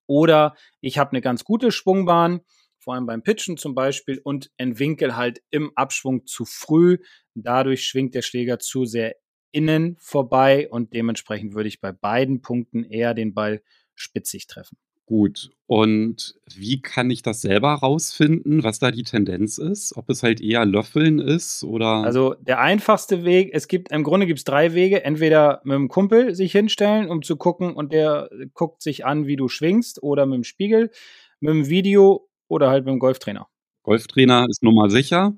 Oder 0.07 0.55
ich 0.81 0.99
habe 0.99 1.12
eine 1.12 1.21
ganz 1.21 1.45
gute 1.45 1.73
Schwungbahn, 1.73 2.40
vor 2.78 2.95
allem 2.95 3.07
beim 3.07 3.23
Pitchen 3.23 3.57
zum 3.57 3.75
Beispiel, 3.75 4.21
und 4.23 4.50
entwinkel 4.57 5.16
halt 5.16 5.43
im 5.50 5.73
Abschwung 5.75 6.26
zu 6.26 6.45
früh. 6.45 6.99
Dadurch 7.35 7.85
schwingt 7.87 8.14
der 8.14 8.23
Schläger 8.23 8.59
zu 8.59 8.85
sehr 8.85 9.16
innen 9.53 9.97
vorbei 9.99 10.69
und 10.69 10.93
dementsprechend 10.93 11.55
würde 11.55 11.69
ich 11.69 11.81
bei 11.81 11.93
beiden 11.93 12.43
Punkten 12.43 12.85
eher 12.85 13.15
den 13.15 13.35
Ball 13.35 13.62
spitzig 13.95 14.47
treffen. 14.47 14.76
Gut. 15.07 15.50
Und 15.67 16.35
wie 16.53 16.81
kann 16.83 17.11
ich 17.11 17.23
das 17.23 17.41
selber 17.41 17.75
rausfinden, 17.75 18.65
was 18.65 18.81
da 18.81 18.91
die 18.91 19.05
Tendenz 19.05 19.59
ist? 19.59 19.97
Ob 19.97 20.11
es 20.11 20.25
halt 20.25 20.41
eher 20.41 20.65
Löffeln 20.65 21.21
ist 21.21 21.62
oder. 21.62 22.03
Also 22.05 22.35
der 22.41 22.61
einfachste 22.61 23.25
Weg, 23.25 23.50
es 23.53 23.69
gibt, 23.69 23.93
im 23.93 24.03
Grunde 24.03 24.26
gibt 24.26 24.41
es 24.41 24.45
drei 24.45 24.75
Wege. 24.75 25.05
Entweder 25.05 25.61
mit 25.62 25.76
dem 25.76 25.88
Kumpel 25.88 26.35
sich 26.35 26.50
hinstellen, 26.50 27.09
um 27.09 27.23
zu 27.23 27.37
gucken 27.37 27.73
und 27.73 27.93
der 27.93 28.29
guckt 28.55 28.83
sich 28.83 29.07
an, 29.07 29.29
wie 29.29 29.37
du 29.37 29.49
schwingst, 29.49 30.03
oder 30.03 30.26
mit 30.26 30.38
dem 30.38 30.45
Spiegel, 30.45 30.91
mit 31.38 31.55
dem 31.55 31.69
Video 31.69 32.29
oder 32.49 32.69
halt 32.71 32.85
mit 32.85 32.93
dem 32.93 32.99
Golftrainer. 32.99 33.47
Golftrainer 33.85 34.47
ist 34.50 34.65
nun 34.65 34.75
mal 34.75 34.91
sicher. 34.91 35.37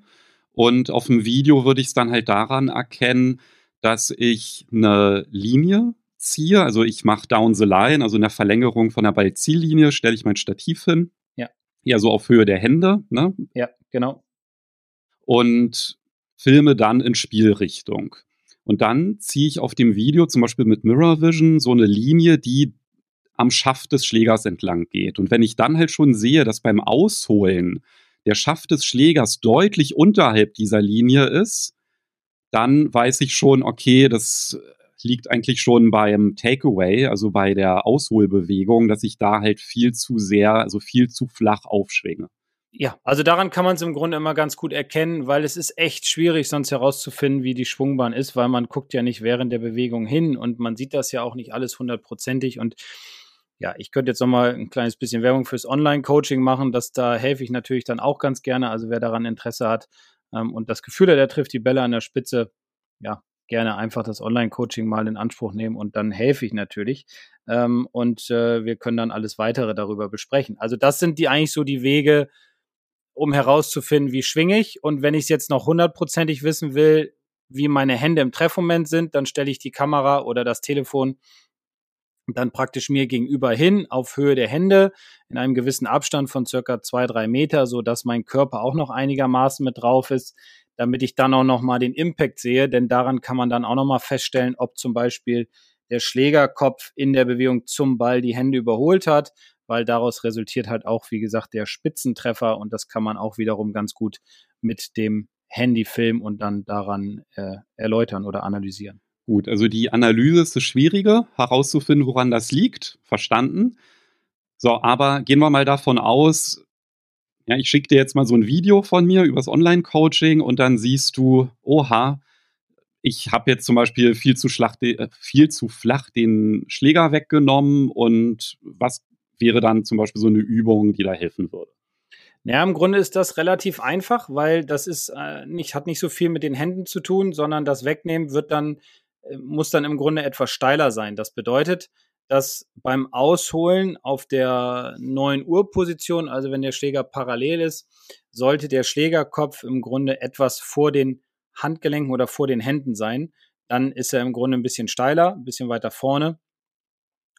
Und 0.53 0.91
auf 0.91 1.07
dem 1.07 1.27
Video 1.27 1.67
würde 1.67 1.83
ich 1.83 1.89
es 1.89 1.95
dann 1.95 2.11
halt 2.11 2.31
daran 2.31 2.69
erkennen, 2.69 3.41
dass 3.81 4.13
ich 4.17 4.67
eine 4.73 5.27
Linie 5.31 5.95
ziehe, 6.17 6.63
also 6.63 6.83
ich 6.85 7.05
mache 7.05 7.29
down 7.29 7.55
the 7.55 7.65
line, 7.65 8.03
also 8.03 8.17
in 8.17 8.23
der 8.23 8.31
Verlängerung 8.31 8.91
von 8.91 9.05
der 9.05 9.13
Ballziellinie 9.13 9.93
stelle 9.93 10.15
ich 10.15 10.25
mein 10.25 10.37
Stativ 10.37 10.85
hin. 10.85 11.13
Ja. 11.37 11.49
Ja, 11.85 11.99
so 11.99 12.11
auf 12.11 12.29
Höhe 12.29 12.45
der 12.45 12.59
Hände, 12.59 13.05
ne? 13.09 13.35
Ja, 13.55 13.69
genau. 13.91 14.25
Und 15.25 15.99
filme 16.37 16.75
dann 16.75 17.01
in 17.01 17.15
Spielrichtung. 17.15 18.17
Und 18.65 18.83
dann 18.83 19.19
ziehe 19.19 19.49
ich 19.49 19.61
auf 19.61 19.75
dem 19.75 19.95
Video 19.95 20.27
zum 20.27 20.43
Beispiel 20.43 20.65
mit 20.65 20.85
Mirror 20.85 21.23
Vision 21.23 21.61
so 21.61 21.73
eine 21.73 21.87
Linie, 21.87 22.39
die 22.39 22.75
am 23.35 23.51
Schaft 23.51 23.93
des 23.93 24.05
Schlägers 24.05 24.45
entlang 24.45 24.89
geht. 24.91 25.19
Und 25.19 25.31
wenn 25.31 25.43
ich 25.43 25.57
dann 25.57 25.79
halt 25.79 25.91
schon 25.91 26.13
sehe, 26.13 26.45
dass 26.45 26.61
beim 26.61 26.81
Ausholen 26.81 27.83
der 28.27 28.35
Schaft 28.35 28.73
des 28.73 28.85
Schlägers 28.85 29.41
deutlich 29.41 29.97
unterhalb 29.97 30.55
dieser 30.55 30.83
Linie 30.83 31.27
ist, 31.27 31.75
dann 32.51 32.93
weiß 32.93 33.21
ich 33.21 33.35
schon, 33.35 33.63
okay, 33.63 34.09
das 34.09 34.59
liegt 35.03 35.31
eigentlich 35.31 35.61
schon 35.61 35.91
beim 35.91 36.35
Takeaway, 36.37 37.07
also 37.07 37.31
bei 37.31 37.55
der 37.55 37.87
Ausholbewegung, 37.87 38.89
dass 38.89 39.03
ich 39.03 39.19
da 39.19 39.41
halt 39.41 39.61
viel 39.61 39.93
zu 39.93 40.19
sehr, 40.19 40.55
also 40.55 40.81
viel 40.81 41.09
zu 41.09 41.27
flach 41.27 41.65
aufschwinge. 41.65 42.29
Ja, 42.71 42.99
also 43.03 43.23
daran 43.23 43.51
kann 43.51 43.65
man 43.65 43.77
es 43.77 43.83
im 43.83 43.95
Grunde 43.95 44.19
immer 44.19 44.35
ganz 44.35 44.57
gut 44.57 44.73
erkennen, 44.73 45.27
weil 45.27 45.45
es 45.45 45.57
ist 45.57 45.79
echt 45.79 46.07
schwierig, 46.07 46.49
sonst 46.49 46.71
herauszufinden, 46.71 47.43
wie 47.43 47.55
die 47.55 47.65
Schwungbahn 47.65 48.13
ist, 48.13 48.37
weil 48.37 48.49
man 48.49 48.67
guckt 48.67 48.93
ja 48.93 49.03
nicht 49.03 49.23
während 49.23 49.53
der 49.53 49.59
Bewegung 49.59 50.07
hin 50.07 50.37
und 50.37 50.59
man 50.59 50.77
sieht 50.77 50.93
das 50.93 51.11
ja 51.11 51.23
auch 51.23 51.35
nicht 51.35 51.53
alles 51.53 51.79
hundertprozentig 51.79 52.59
und 52.59 52.75
ja, 53.61 53.75
ich 53.77 53.91
könnte 53.91 54.11
jetzt 54.11 54.21
nochmal 54.21 54.55
ein 54.55 54.71
kleines 54.71 54.97
bisschen 54.97 55.23
Werbung 55.23 55.45
fürs 55.45 55.67
Online-Coaching 55.67 56.41
machen, 56.41 56.71
das 56.71 56.93
da 56.93 57.17
helfe 57.17 57.43
ich 57.43 57.51
natürlich 57.51 57.85
dann 57.85 57.99
auch 57.99 58.19
ganz 58.19 58.43
gerne. 58.43 58.71
Also 58.71 58.89
wer 58.89 59.01
daran 59.01 59.25
Interesse 59.25 59.69
hat 59.69 59.89
ähm, 60.35 60.53
und 60.55 60.71
das 60.71 60.83
Gefühl 60.83 61.11
hat, 61.11 61.19
er 61.19 61.29
trifft 61.29 61.53
die 61.53 61.59
Bälle 61.59 61.83
an 61.83 61.93
der 61.93 62.01
Spitze, 62.01 62.53
ja, 63.01 63.23
gerne 63.49 63.77
einfach 63.77 64.03
das 64.03 64.21
Online-Coaching 64.21 64.87
mal 64.87 65.09
in 65.09 65.17
Anspruch 65.17 65.55
nehmen 65.55 65.77
und 65.77 65.97
dann 65.97 66.11
helfe 66.11 66.47
ich 66.47 66.53
natürlich. 66.53 67.07
Ähm, 67.49 67.89
und 67.91 68.31
äh, 68.31 68.65
wir 68.65 68.77
können 68.77 68.99
dann 68.99 69.11
alles 69.11 69.39
weitere 69.39 69.75
darüber 69.75 70.09
besprechen. 70.09 70.57
Also 70.59 70.77
das 70.77 70.99
sind 70.99 71.19
die 71.19 71.29
eigentlich 71.29 71.53
so 71.53 71.65
die 71.65 71.83
Wege, 71.83 72.29
um 73.15 73.33
herauszufinden, 73.33 74.13
wie 74.13 74.23
schwinge 74.23 74.59
ich. 74.59 74.83
Und 74.83 75.03
wenn 75.03 75.15
ich 75.15 75.25
es 75.25 75.29
jetzt 75.29 75.51
noch 75.51 75.67
hundertprozentig 75.67 76.43
wissen 76.43 76.75
will, 76.75 77.15
wie 77.49 77.69
meine 77.69 77.97
Hände 77.97 78.23
im 78.23 78.33
Treffmoment 78.33 78.87
sind, 78.89 79.15
dann 79.15 79.27
stelle 79.27 79.51
ich 79.51 79.59
die 79.59 79.71
Kamera 79.71 80.23
oder 80.23 80.45
das 80.45 80.61
Telefon 80.61 81.19
dann 82.37 82.51
praktisch 82.51 82.91
mir 82.91 83.07
gegenüber 83.07 83.53
hin 83.53 83.87
auf 83.91 84.17
Höhe 84.17 84.35
der 84.35 84.49
Hände 84.49 84.93
in 85.29 85.39
einem 85.39 85.55
gewissen 85.55 85.87
Abstand 85.87 86.31
von 86.31 86.47
circa 86.47 86.83
zwei, 86.83 87.07
drei 87.07 87.29
Meter, 87.29 87.67
so 87.67 87.83
dass 87.83 88.05
mein 88.05 88.25
Körper 88.25 88.63
auch 88.63 88.75
noch 88.75 88.91
einigermaßen 88.91 89.65
mit 89.65 89.79
drauf 89.79 90.11
ist 90.11 90.37
damit 90.79 91.03
ich 91.03 91.17
dann 91.17 91.35
auch 91.35 91.45
nochmal 91.45 91.81
den 91.81 91.93
Impact 91.93 92.39
sehe, 92.39 92.69
denn 92.69 92.89
daran 92.89 93.21
kann 93.21 93.37
man 93.37 93.51
dann 93.51 93.65
auch 93.65 93.75
nochmal 93.75 93.99
feststellen, 93.99 94.55
ob 94.57 94.79
zum 94.79 94.95
Beispiel 94.95 95.49
der 95.91 95.99
Schlägerkopf 95.99 96.93
in 96.95 97.13
der 97.13 97.25
Bewegung 97.25 97.67
zum 97.67 97.99
Ball 97.99 98.21
die 98.21 98.37
Hände 98.37 98.59
überholt 98.59 99.09
hat, 99.09 99.33
weil 99.67 99.85
daraus 99.85 100.23
resultiert 100.23 100.69
halt 100.69 100.87
auch, 100.87 101.11
wie 101.11 101.19
gesagt, 101.19 101.53
der 101.53 101.67
Spitzentreffer 101.67 102.59
und 102.59 102.73
das 102.73 102.87
kann 102.87 103.03
man 103.03 103.17
auch 103.17 103.39
wiederum 103.39 103.73
ganz 103.73 103.93
gut 103.93 104.19
mit 104.61 104.97
dem 104.97 105.29
Handyfilm 105.49 106.23
und 106.23 106.41
dann 106.41 106.65
daran 106.65 107.25
äh, 107.35 107.57
erläutern 107.77 108.25
oder 108.25 108.45
analysieren. 108.45 109.01
Gut, 109.29 109.47
also 109.47 109.69
die 109.69 109.93
Analyse 109.93 110.41
ist 110.41 110.57
das 110.57 110.63
Schwierige, 110.63 111.27
herauszufinden, 111.37 112.07
woran 112.07 112.31
das 112.31 112.51
liegt. 112.51 112.99
Verstanden. 113.03 113.77
So, 114.57 114.81
aber 114.81 115.21
gehen 115.21 115.39
wir 115.39 115.51
mal 115.51 115.67
davon 115.67 115.99
aus, 115.99 116.65
ja, 117.47 117.59
ich 117.59 117.69
schicke 117.69 117.89
dir 117.89 117.99
jetzt 117.99 118.15
mal 118.15 118.25
so 118.25 118.35
ein 118.35 118.47
Video 118.47 118.81
von 118.81 119.05
mir 119.05 119.25
übers 119.25 119.47
Online-Coaching 119.47 120.41
und 120.41 120.59
dann 120.59 120.79
siehst 120.79 121.19
du, 121.19 121.51
oha, 121.61 122.23
ich 123.03 123.29
habe 123.31 123.51
jetzt 123.51 123.67
zum 123.67 123.75
Beispiel 123.75 124.15
viel 124.15 124.35
zu, 124.35 124.49
äh, 124.81 125.09
viel 125.21 125.51
zu 125.51 125.69
flach 125.69 126.09
den 126.09 126.65
Schläger 126.69 127.13
weggenommen 127.13 127.91
und 127.91 128.57
was 128.63 129.05
wäre 129.39 129.61
dann 129.61 129.85
zum 129.85 129.99
Beispiel 129.99 130.23
so 130.23 130.29
eine 130.29 130.39
Übung, 130.39 130.95
die 130.95 131.03
da 131.03 131.13
helfen 131.13 131.53
würde? 131.53 131.71
Ja, 132.45 132.63
im 132.63 132.73
Grunde 132.73 132.97
ist 132.97 133.15
das 133.15 133.37
relativ 133.37 133.79
einfach, 133.79 134.31
weil 134.31 134.65
das 134.65 134.87
ist 134.87 135.11
äh, 135.15 135.45
nicht, 135.45 135.75
hat 135.75 135.87
nicht 135.87 135.99
so 136.01 136.09
viel 136.09 136.31
mit 136.31 136.43
den 136.43 136.55
Händen 136.55 136.87
zu 136.87 137.01
tun, 137.01 137.35
sondern 137.35 137.67
das 137.67 137.85
Wegnehmen 137.85 138.31
wird 138.31 138.51
dann, 138.51 138.79
muss 139.41 139.71
dann 139.71 139.85
im 139.85 139.97
Grunde 139.97 140.23
etwas 140.23 140.51
steiler 140.51 140.91
sein. 140.91 141.17
Das 141.17 141.33
bedeutet, 141.33 141.91
dass 142.29 142.69
beim 142.77 143.13
Ausholen 143.13 143.97
auf 144.03 144.27
der 144.27 144.97
9 144.99 145.47
Uhr 145.47 145.71
Position, 145.71 146.29
also 146.29 146.51
wenn 146.51 146.63
der 146.63 146.73
Schläger 146.73 147.03
parallel 147.03 147.63
ist, 147.63 147.89
sollte 148.31 148.69
der 148.69 148.83
Schlägerkopf 148.83 149.65
im 149.65 149.81
Grunde 149.81 150.21
etwas 150.21 150.61
vor 150.61 150.93
den 150.93 151.23
Handgelenken 151.55 152.13
oder 152.13 152.27
vor 152.27 152.47
den 152.47 152.61
Händen 152.61 152.95
sein. 152.95 153.33
Dann 153.67 153.93
ist 153.93 154.13
er 154.13 154.21
im 154.21 154.33
Grunde 154.33 154.59
ein 154.59 154.63
bisschen 154.63 154.89
steiler, 154.89 155.35
ein 155.35 155.45
bisschen 155.45 155.69
weiter 155.69 155.91
vorne. 155.91 156.39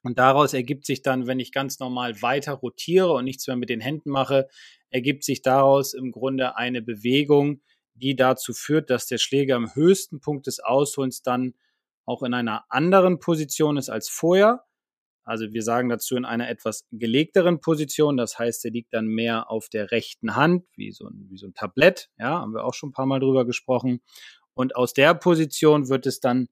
Und 0.03 0.17
daraus 0.17 0.53
ergibt 0.53 0.85
sich 0.85 1.01
dann, 1.01 1.27
wenn 1.27 1.39
ich 1.39 1.51
ganz 1.51 1.79
normal 1.79 2.21
weiter 2.21 2.53
rotiere 2.53 3.11
und 3.13 3.25
nichts 3.25 3.47
mehr 3.47 3.57
mit 3.57 3.69
den 3.69 3.81
Händen 3.81 4.09
mache, 4.09 4.47
ergibt 4.89 5.23
sich 5.23 5.41
daraus 5.41 5.93
im 5.93 6.11
Grunde 6.11 6.55
eine 6.55 6.81
Bewegung, 6.81 7.61
die 7.93 8.15
dazu 8.15 8.53
führt, 8.53 8.89
dass 8.89 9.07
der 9.07 9.17
Schläger 9.17 9.55
am 9.55 9.75
höchsten 9.75 10.21
Punkt 10.21 10.47
des 10.47 10.59
Ausholens 10.59 11.21
dann 11.21 11.53
auch 12.09 12.23
in 12.23 12.33
einer 12.33 12.65
anderen 12.69 13.19
Position 13.19 13.77
ist 13.77 13.89
als 13.89 14.09
vorher 14.09 14.65
also 15.29 15.53
wir 15.53 15.61
sagen 15.61 15.89
dazu 15.89 16.15
in 16.15 16.25
einer 16.25 16.49
etwas 16.49 16.87
gelegteren 16.91 17.61
Position. 17.61 18.17
Das 18.17 18.39
heißt, 18.39 18.65
er 18.65 18.71
liegt 18.71 18.95
dann 18.95 19.05
mehr 19.05 19.51
auf 19.51 19.69
der 19.69 19.91
rechten 19.91 20.35
Hand, 20.35 20.65
wie 20.75 20.91
so 20.91 21.05
ein, 21.05 21.27
wie 21.29 21.37
so 21.37 21.45
ein 21.45 21.53
Tablett. 21.53 22.09
Ja, 22.17 22.39
haben 22.39 22.55
wir 22.55 22.65
auch 22.65 22.73
schon 22.73 22.89
ein 22.89 22.93
paar 22.93 23.05
Mal 23.05 23.19
drüber 23.19 23.45
gesprochen. 23.45 24.01
Und 24.55 24.75
aus 24.75 24.93
der 24.93 25.13
Position 25.13 25.87
wird 25.87 26.07
es 26.07 26.19
dann 26.19 26.47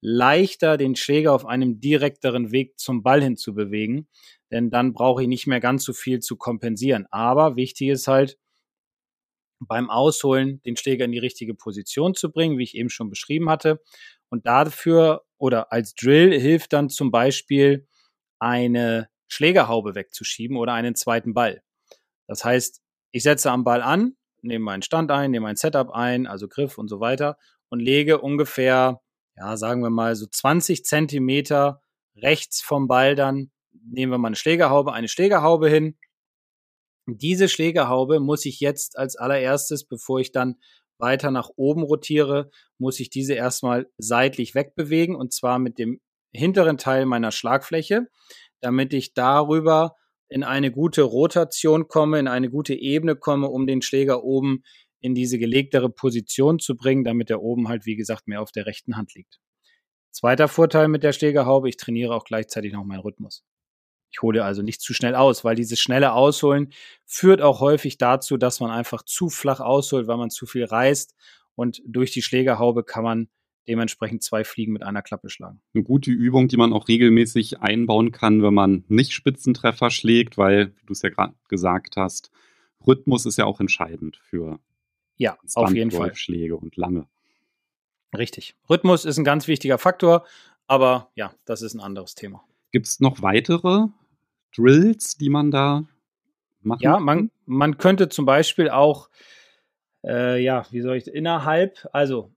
leichter, 0.00 0.76
den 0.76 0.96
Schläger 0.96 1.32
auf 1.32 1.46
einem 1.46 1.78
direkteren 1.78 2.50
Weg 2.50 2.80
zum 2.80 3.04
Ball 3.04 3.22
hin 3.22 3.36
zu 3.36 3.54
bewegen. 3.54 4.08
Denn 4.50 4.68
dann 4.68 4.94
brauche 4.94 5.22
ich 5.22 5.28
nicht 5.28 5.46
mehr 5.46 5.60
ganz 5.60 5.84
so 5.84 5.92
viel 5.92 6.18
zu 6.18 6.34
kompensieren. 6.36 7.06
Aber 7.12 7.54
wichtig 7.54 7.90
ist 7.90 8.08
halt, 8.08 8.36
beim 9.60 9.90
Ausholen 9.90 10.60
den 10.62 10.76
Schläger 10.76 11.04
in 11.04 11.12
die 11.12 11.18
richtige 11.18 11.54
Position 11.54 12.14
zu 12.14 12.32
bringen, 12.32 12.58
wie 12.58 12.64
ich 12.64 12.76
eben 12.76 12.90
schon 12.90 13.10
beschrieben 13.10 13.48
hatte. 13.48 13.80
Und 14.30 14.46
dafür 14.46 15.24
oder 15.38 15.72
als 15.72 15.94
Drill 15.94 16.38
hilft 16.38 16.72
dann 16.72 16.88
zum 16.88 17.10
Beispiel 17.10 17.86
eine 18.38 19.08
Schlägerhaube 19.26 19.94
wegzuschieben 19.94 20.56
oder 20.56 20.74
einen 20.74 20.94
zweiten 20.94 21.34
Ball. 21.34 21.62
Das 22.26 22.44
heißt, 22.44 22.82
ich 23.12 23.22
setze 23.22 23.50
am 23.50 23.64
Ball 23.64 23.82
an, 23.82 24.16
nehme 24.42 24.64
meinen 24.64 24.82
Stand 24.82 25.10
ein, 25.10 25.30
nehme 25.30 25.44
mein 25.44 25.56
Setup 25.56 25.90
ein, 25.90 26.26
also 26.26 26.48
Griff 26.48 26.78
und 26.78 26.88
so 26.88 27.00
weiter 27.00 27.38
und 27.68 27.80
lege 27.80 28.20
ungefähr, 28.20 29.00
ja, 29.36 29.56
sagen 29.56 29.82
wir 29.82 29.90
mal 29.90 30.14
so 30.14 30.26
20 30.26 30.84
Zentimeter 30.84 31.82
rechts 32.16 32.60
vom 32.60 32.88
Ball 32.88 33.14
dann 33.14 33.50
nehmen 33.90 34.12
wir 34.12 34.18
mal 34.18 34.28
eine 34.28 34.36
Schlägerhaube, 34.36 34.92
eine 34.92 35.08
Schlägerhaube 35.08 35.68
hin. 35.68 35.96
Diese 37.06 37.48
Schlägerhaube 37.48 38.20
muss 38.20 38.44
ich 38.44 38.60
jetzt 38.60 38.98
als 38.98 39.16
allererstes, 39.16 39.84
bevor 39.84 40.20
ich 40.20 40.32
dann 40.32 40.56
weiter 40.98 41.30
nach 41.30 41.50
oben 41.56 41.82
rotiere, 41.82 42.50
muss 42.78 43.00
ich 43.00 43.10
diese 43.10 43.34
erstmal 43.34 43.86
seitlich 43.98 44.54
wegbewegen 44.54 45.16
und 45.16 45.32
zwar 45.32 45.58
mit 45.58 45.78
dem 45.78 46.00
hinteren 46.32 46.78
Teil 46.78 47.06
meiner 47.06 47.32
Schlagfläche, 47.32 48.08
damit 48.60 48.92
ich 48.92 49.14
darüber 49.14 49.94
in 50.28 50.44
eine 50.44 50.70
gute 50.70 51.02
Rotation 51.02 51.88
komme, 51.88 52.18
in 52.18 52.28
eine 52.28 52.50
gute 52.50 52.74
Ebene 52.74 53.16
komme, 53.16 53.48
um 53.48 53.66
den 53.66 53.82
Schläger 53.82 54.24
oben 54.24 54.62
in 55.00 55.14
diese 55.14 55.38
gelegtere 55.38 55.88
Position 55.88 56.58
zu 56.58 56.76
bringen, 56.76 57.04
damit 57.04 57.30
er 57.30 57.40
oben 57.42 57.68
halt, 57.68 57.86
wie 57.86 57.96
gesagt, 57.96 58.26
mehr 58.26 58.42
auf 58.42 58.52
der 58.52 58.66
rechten 58.66 58.96
Hand 58.96 59.14
liegt. 59.14 59.38
Zweiter 60.10 60.48
Vorteil 60.48 60.88
mit 60.88 61.02
der 61.02 61.12
Schlägerhaube, 61.12 61.68
ich 61.68 61.76
trainiere 61.76 62.14
auch 62.14 62.24
gleichzeitig 62.24 62.72
noch 62.72 62.84
meinen 62.84 63.00
Rhythmus. 63.00 63.44
Ich 64.10 64.22
hole 64.22 64.44
also 64.44 64.62
nicht 64.62 64.80
zu 64.80 64.94
schnell 64.94 65.14
aus, 65.14 65.44
weil 65.44 65.54
dieses 65.54 65.80
schnelle 65.80 66.12
Ausholen 66.12 66.72
führt 67.04 67.42
auch 67.42 67.60
häufig 67.60 67.98
dazu, 67.98 68.36
dass 68.36 68.60
man 68.60 68.70
einfach 68.70 69.02
zu 69.02 69.28
flach 69.28 69.60
ausholt, 69.60 70.06
weil 70.06 70.16
man 70.16 70.30
zu 70.30 70.46
viel 70.46 70.64
reißt 70.64 71.14
und 71.54 71.82
durch 71.86 72.10
die 72.10 72.22
Schlägerhaube 72.22 72.84
kann 72.84 73.04
man 73.04 73.28
dementsprechend 73.68 74.22
zwei 74.22 74.44
Fliegen 74.44 74.72
mit 74.72 74.82
einer 74.82 75.02
Klappe 75.02 75.28
schlagen. 75.28 75.60
Eine 75.74 75.84
gute 75.84 76.10
Übung, 76.10 76.48
die 76.48 76.56
man 76.56 76.72
auch 76.72 76.88
regelmäßig 76.88 77.60
einbauen 77.60 78.12
kann, 78.12 78.42
wenn 78.42 78.54
man 78.54 78.84
nicht 78.88 79.12
Spitzentreffer 79.12 79.90
schlägt, 79.90 80.38
weil, 80.38 80.74
wie 80.76 80.86
du 80.86 80.92
es 80.92 81.02
ja 81.02 81.10
gerade 81.10 81.34
gesagt 81.48 81.96
hast, 81.96 82.30
Rhythmus 82.86 83.26
ist 83.26 83.36
ja 83.36 83.44
auch 83.44 83.60
entscheidend 83.60 84.18
für 84.22 84.58
ja, 85.16 85.36
auf 85.54 85.74
jeden 85.74 85.90
Fall. 85.90 86.14
Schläge 86.14 86.56
und 86.56 86.76
lange. 86.76 87.06
Richtig. 88.16 88.54
Rhythmus 88.70 89.04
ist 89.04 89.18
ein 89.18 89.24
ganz 89.24 89.48
wichtiger 89.48 89.76
Faktor, 89.76 90.24
aber 90.66 91.10
ja, 91.14 91.34
das 91.44 91.60
ist 91.60 91.74
ein 91.74 91.80
anderes 91.80 92.14
Thema. 92.14 92.44
Gibt 92.70 92.86
es 92.86 93.00
noch 93.00 93.22
weitere 93.22 93.86
Drills, 94.56 95.16
die 95.16 95.30
man 95.30 95.50
da 95.50 95.84
machen 96.60 96.80
Ja, 96.82 96.98
man, 96.98 97.30
man 97.46 97.78
könnte 97.78 98.08
zum 98.08 98.26
Beispiel 98.26 98.70
auch, 98.70 99.08
äh, 100.04 100.42
ja, 100.42 100.66
wie 100.70 100.80
soll 100.80 100.96
ich, 100.96 101.06
innerhalb, 101.06 101.88
also 101.92 102.32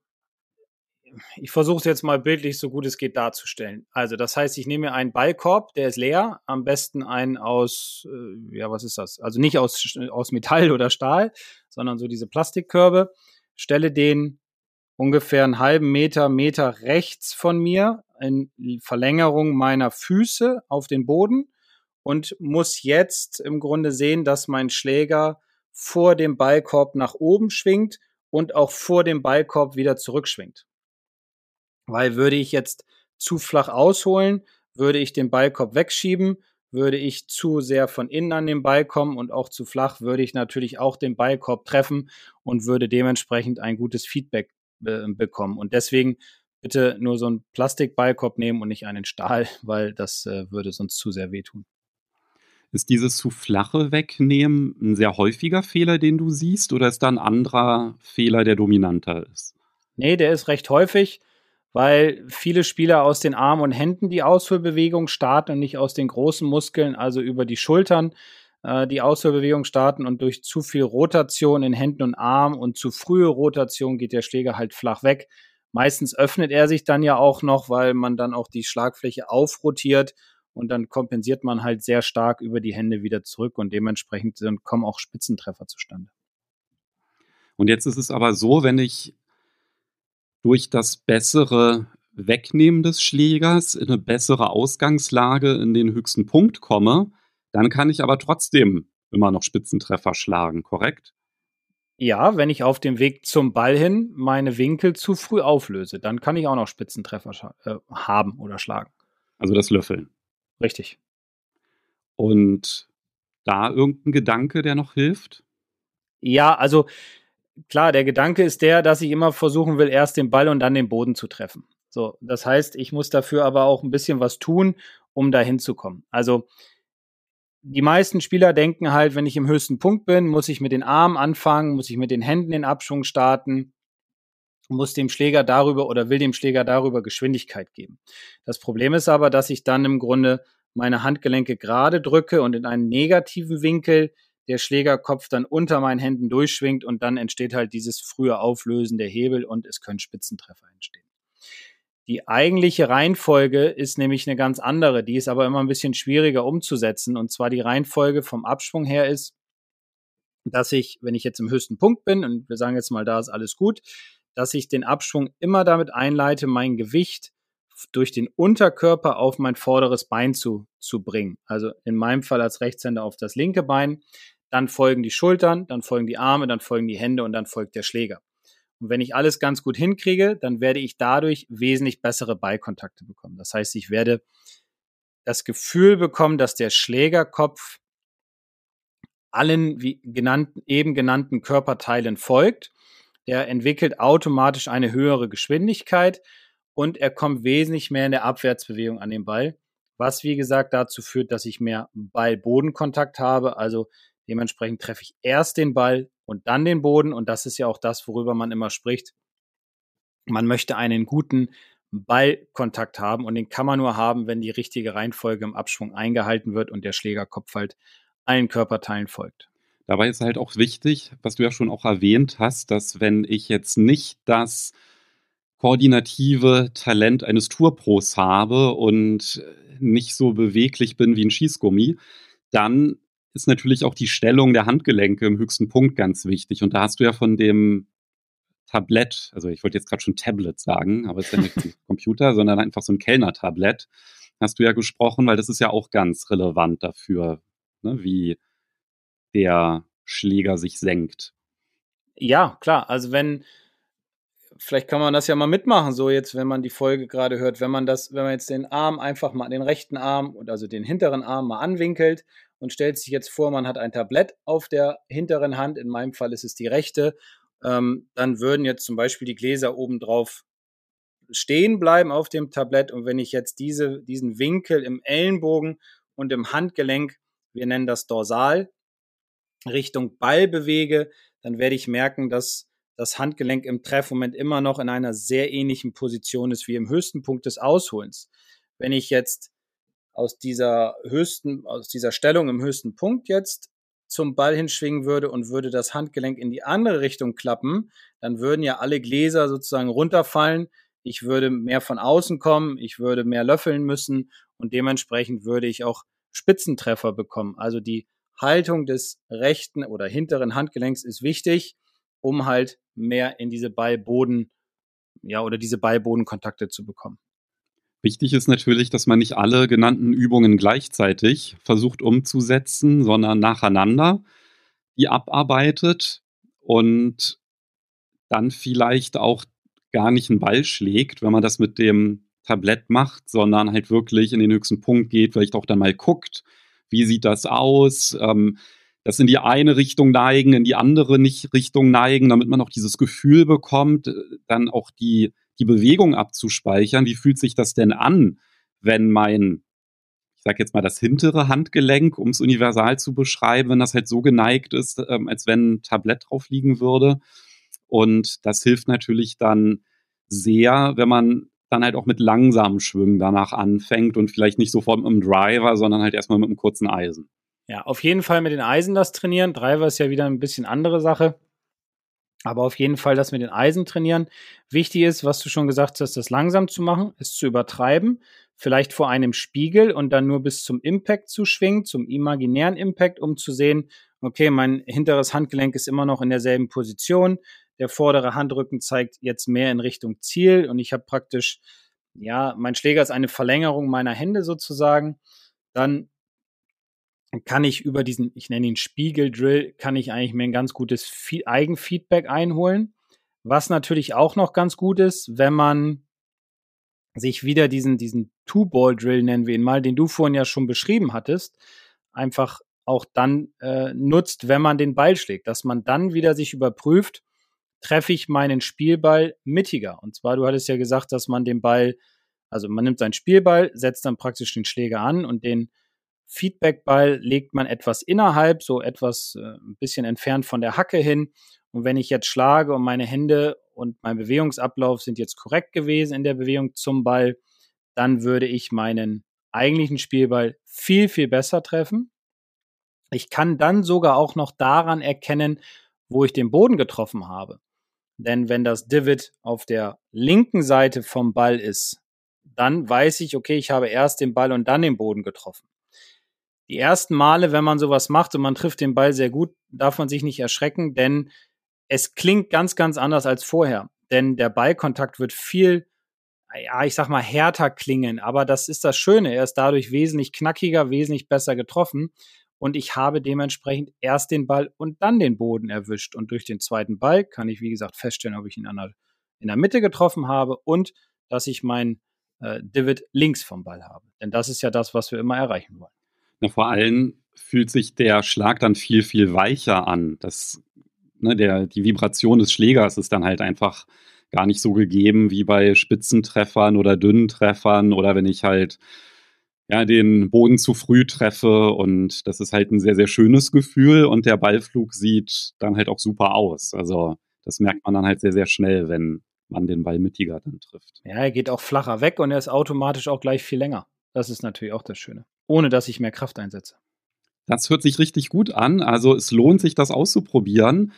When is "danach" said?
363.17-363.53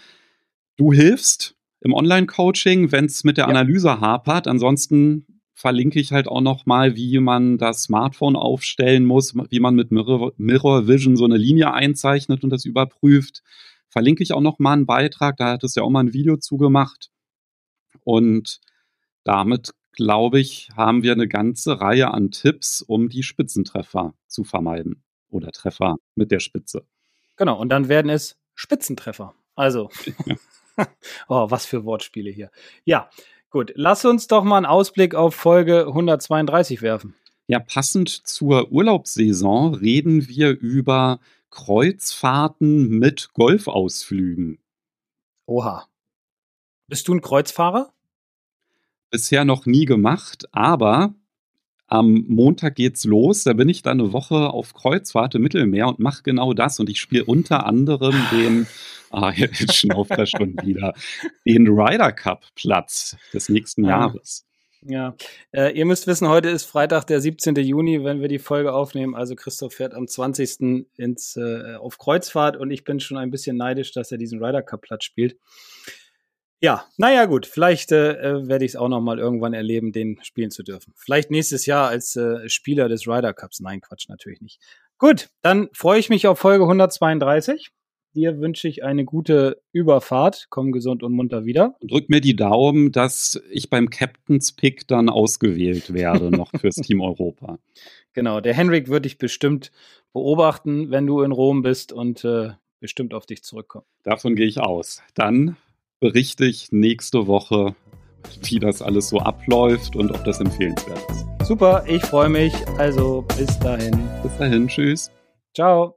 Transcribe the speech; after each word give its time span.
Du 0.77 0.93
hilfst 0.93 1.55
im 1.81 1.93
Online-Coaching, 1.93 2.91
wenn 2.91 3.05
es 3.05 3.23
mit 3.23 3.37
der 3.37 3.45
ja. 3.45 3.49
Analyse 3.49 3.99
hapert. 3.99 4.47
Ansonsten 4.47 5.25
verlinke 5.53 5.99
ich 5.99 6.11
halt 6.11 6.27
auch 6.27 6.41
noch 6.41 6.65
mal, 6.65 6.95
wie 6.95 7.19
man 7.19 7.57
das 7.57 7.83
Smartphone 7.83 8.35
aufstellen 8.35 9.05
muss, 9.05 9.35
wie 9.49 9.59
man 9.59 9.75
mit 9.75 9.91
Mirror, 9.91 10.33
Mirror 10.37 10.87
Vision 10.87 11.15
so 11.15 11.25
eine 11.25 11.37
Linie 11.37 11.73
einzeichnet 11.73 12.43
und 12.43 12.49
das 12.49 12.65
überprüft. 12.65 13.43
Verlinke 13.89 14.23
ich 14.23 14.33
auch 14.33 14.41
noch 14.41 14.59
mal 14.59 14.73
einen 14.73 14.85
Beitrag, 14.85 15.37
da 15.37 15.51
hat 15.51 15.63
es 15.63 15.75
ja 15.75 15.83
auch 15.83 15.89
mal 15.89 16.01
ein 16.01 16.13
Video 16.13 16.37
zugemacht. 16.37 17.11
Und 18.03 18.59
damit, 19.23 19.73
glaube 19.93 20.39
ich, 20.39 20.69
haben 20.75 21.03
wir 21.03 21.13
eine 21.13 21.27
ganze 21.27 21.79
Reihe 21.79 22.11
an 22.11 22.31
Tipps, 22.31 22.81
um 22.81 23.09
die 23.09 23.23
Spitzentreffer 23.23 24.13
zu 24.27 24.43
vermeiden. 24.43 25.03
Oder 25.29 25.51
Treffer 25.51 25.95
mit 26.15 26.31
der 26.31 26.39
Spitze. 26.39 26.85
Genau, 27.37 27.59
und 27.59 27.69
dann 27.69 27.87
werden 27.87 28.09
es 28.09 28.37
Spitzentreffer. 28.53 29.33
Also, 29.55 29.89
oh, 31.27 31.49
was 31.49 31.65
für 31.65 31.85
Wortspiele 31.85 32.29
hier. 32.29 32.51
Ja, 32.85 33.09
Gut, 33.53 33.71
lass 33.75 34.03
uns 34.03 34.25
doch 34.25 34.43
mal 34.43 34.57
einen 34.57 34.65
Ausblick 34.65 35.13
auf 35.13 35.35
Folge 35.35 35.85
132 35.85 36.81
werfen. 36.81 37.13
Ja, 37.45 37.59
passend 37.59 38.09
zur 38.09 38.71
Urlaubssaison 38.71 39.75
reden 39.75 40.27
wir 40.27 40.59
über 40.59 41.19
Kreuzfahrten 41.51 42.89
mit 42.89 43.29
Golfausflügen. 43.33 44.57
Oha. 45.45 45.87
Bist 46.87 47.07
du 47.07 47.13
ein 47.13 47.21
Kreuzfahrer? 47.21 47.93
Bisher 49.13 49.45
noch 49.45 49.67
nie 49.67 49.85
gemacht, 49.85 50.47
aber 50.51 51.13
am 51.85 52.25
Montag 52.27 52.73
geht's 52.73 53.05
los. 53.05 53.43
Da 53.43 53.53
bin 53.53 53.69
ich 53.69 53.83
dann 53.83 53.99
eine 53.99 54.11
Woche 54.11 54.49
auf 54.49 54.73
Kreuzfahrt 54.73 55.35
im 55.35 55.43
Mittelmeer 55.43 55.87
und 55.87 55.99
mache 55.99 56.23
genau 56.23 56.53
das. 56.53 56.79
Und 56.79 56.89
ich 56.89 56.99
spiele 56.99 57.25
unter 57.25 57.67
anderem 57.67 58.15
den 58.31 58.65
Ah, 59.13 59.31
jetzt 59.31 59.75
schnauft 59.75 60.09
er 60.09 60.25
schon 60.25 60.55
wieder. 60.63 60.95
Den 61.45 61.67
Ryder 61.67 62.11
Cup 62.11 62.45
Platz 62.55 63.15
des 63.31 63.47
nächsten 63.47 63.85
Jahres. 63.85 64.43
Ja, 64.81 65.15
äh, 65.51 65.71
ihr 65.77 65.85
müsst 65.85 66.07
wissen, 66.07 66.27
heute 66.27 66.49
ist 66.49 66.65
Freitag, 66.65 67.05
der 67.05 67.21
17. 67.21 67.55
Juni, 67.57 68.03
wenn 68.03 68.21
wir 68.21 68.27
die 68.27 68.39
Folge 68.39 68.73
aufnehmen. 68.73 69.13
Also 69.13 69.35
Christoph 69.35 69.75
fährt 69.75 69.93
am 69.93 70.07
20. 70.07 70.87
Ins, 70.97 71.37
äh, 71.37 71.75
auf 71.75 71.99
Kreuzfahrt 71.99 72.57
und 72.57 72.71
ich 72.71 72.83
bin 72.83 72.99
schon 72.99 73.17
ein 73.17 73.29
bisschen 73.29 73.55
neidisch, 73.55 73.91
dass 73.91 74.11
er 74.11 74.17
diesen 74.17 74.43
Ryder 74.43 74.63
Cup 74.63 74.81
Platz 74.81 75.03
spielt. 75.03 75.37
Ja, 76.63 76.85
naja 76.95 77.25
gut, 77.25 77.45
vielleicht 77.45 77.91
äh, 77.91 78.13
äh 78.13 78.47
werde 78.47 78.63
ich 78.63 78.71
es 78.71 78.75
auch 78.77 78.87
noch 78.87 79.01
mal 79.01 79.19
irgendwann 79.19 79.53
erleben, 79.53 79.91
den 79.91 80.17
spielen 80.23 80.49
zu 80.49 80.63
dürfen. 80.63 80.93
Vielleicht 80.95 81.29
nächstes 81.29 81.65
Jahr 81.65 81.89
als 81.89 82.15
äh, 82.15 82.47
Spieler 82.47 82.87
des 82.87 83.05
Ryder 83.05 83.33
Cups. 83.33 83.59
Nein, 83.59 83.81
Quatsch, 83.81 84.07
natürlich 84.07 84.39
nicht. 84.39 84.61
Gut, 84.97 85.29
dann 85.41 85.67
freue 85.73 85.99
ich 85.99 86.09
mich 86.09 86.25
auf 86.25 86.39
Folge 86.39 86.63
132 86.63 87.71
dir 88.15 88.39
wünsche 88.39 88.67
ich 88.67 88.83
eine 88.83 89.05
gute 89.05 89.61
Überfahrt. 89.71 90.47
Komm 90.49 90.71
gesund 90.71 91.03
und 91.03 91.13
munter 91.13 91.45
wieder. 91.45 91.75
Drück 91.81 92.09
mir 92.09 92.21
die 92.21 92.35
Daumen, 92.35 92.91
dass 92.91 93.41
ich 93.49 93.69
beim 93.69 93.89
Captain's 93.89 94.53
Pick 94.53 94.87
dann 94.87 95.09
ausgewählt 95.09 95.93
werde, 95.93 96.29
noch 96.29 96.51
fürs 96.59 96.75
Team 96.75 97.01
Europa. 97.01 97.59
Genau, 98.15 98.41
der 98.41 98.53
Henrik 98.53 98.89
wird 98.89 99.05
dich 99.05 99.17
bestimmt 99.17 99.71
beobachten, 100.13 100.91
wenn 100.91 101.07
du 101.07 101.23
in 101.23 101.31
Rom 101.31 101.63
bist 101.63 101.91
und 101.91 102.23
äh, 102.23 102.51
bestimmt 102.79 103.15
auf 103.15 103.25
dich 103.25 103.43
zurückkommen. 103.43 103.87
Davon 104.03 104.35
gehe 104.35 104.45
ich 104.45 104.59
aus. 104.59 105.01
Dann 105.15 105.57
berichte 106.03 106.43
ich 106.43 106.73
nächste 106.73 107.27
Woche, 107.27 107.75
wie 108.41 108.59
das 108.59 108.81
alles 108.81 109.07
so 109.07 109.19
abläuft 109.19 109.95
und 109.95 110.11
ob 110.11 110.21
das 110.25 110.41
empfehlenswert 110.41 110.99
ist. 111.09 111.47
Super, 111.47 111.85
ich 111.87 112.03
freue 112.05 112.27
mich. 112.27 112.53
Also 112.77 113.23
bis 113.37 113.57
dahin. 113.59 113.97
Bis 114.21 114.37
dahin, 114.37 114.67
tschüss. 114.67 115.09
Ciao. 115.55 115.95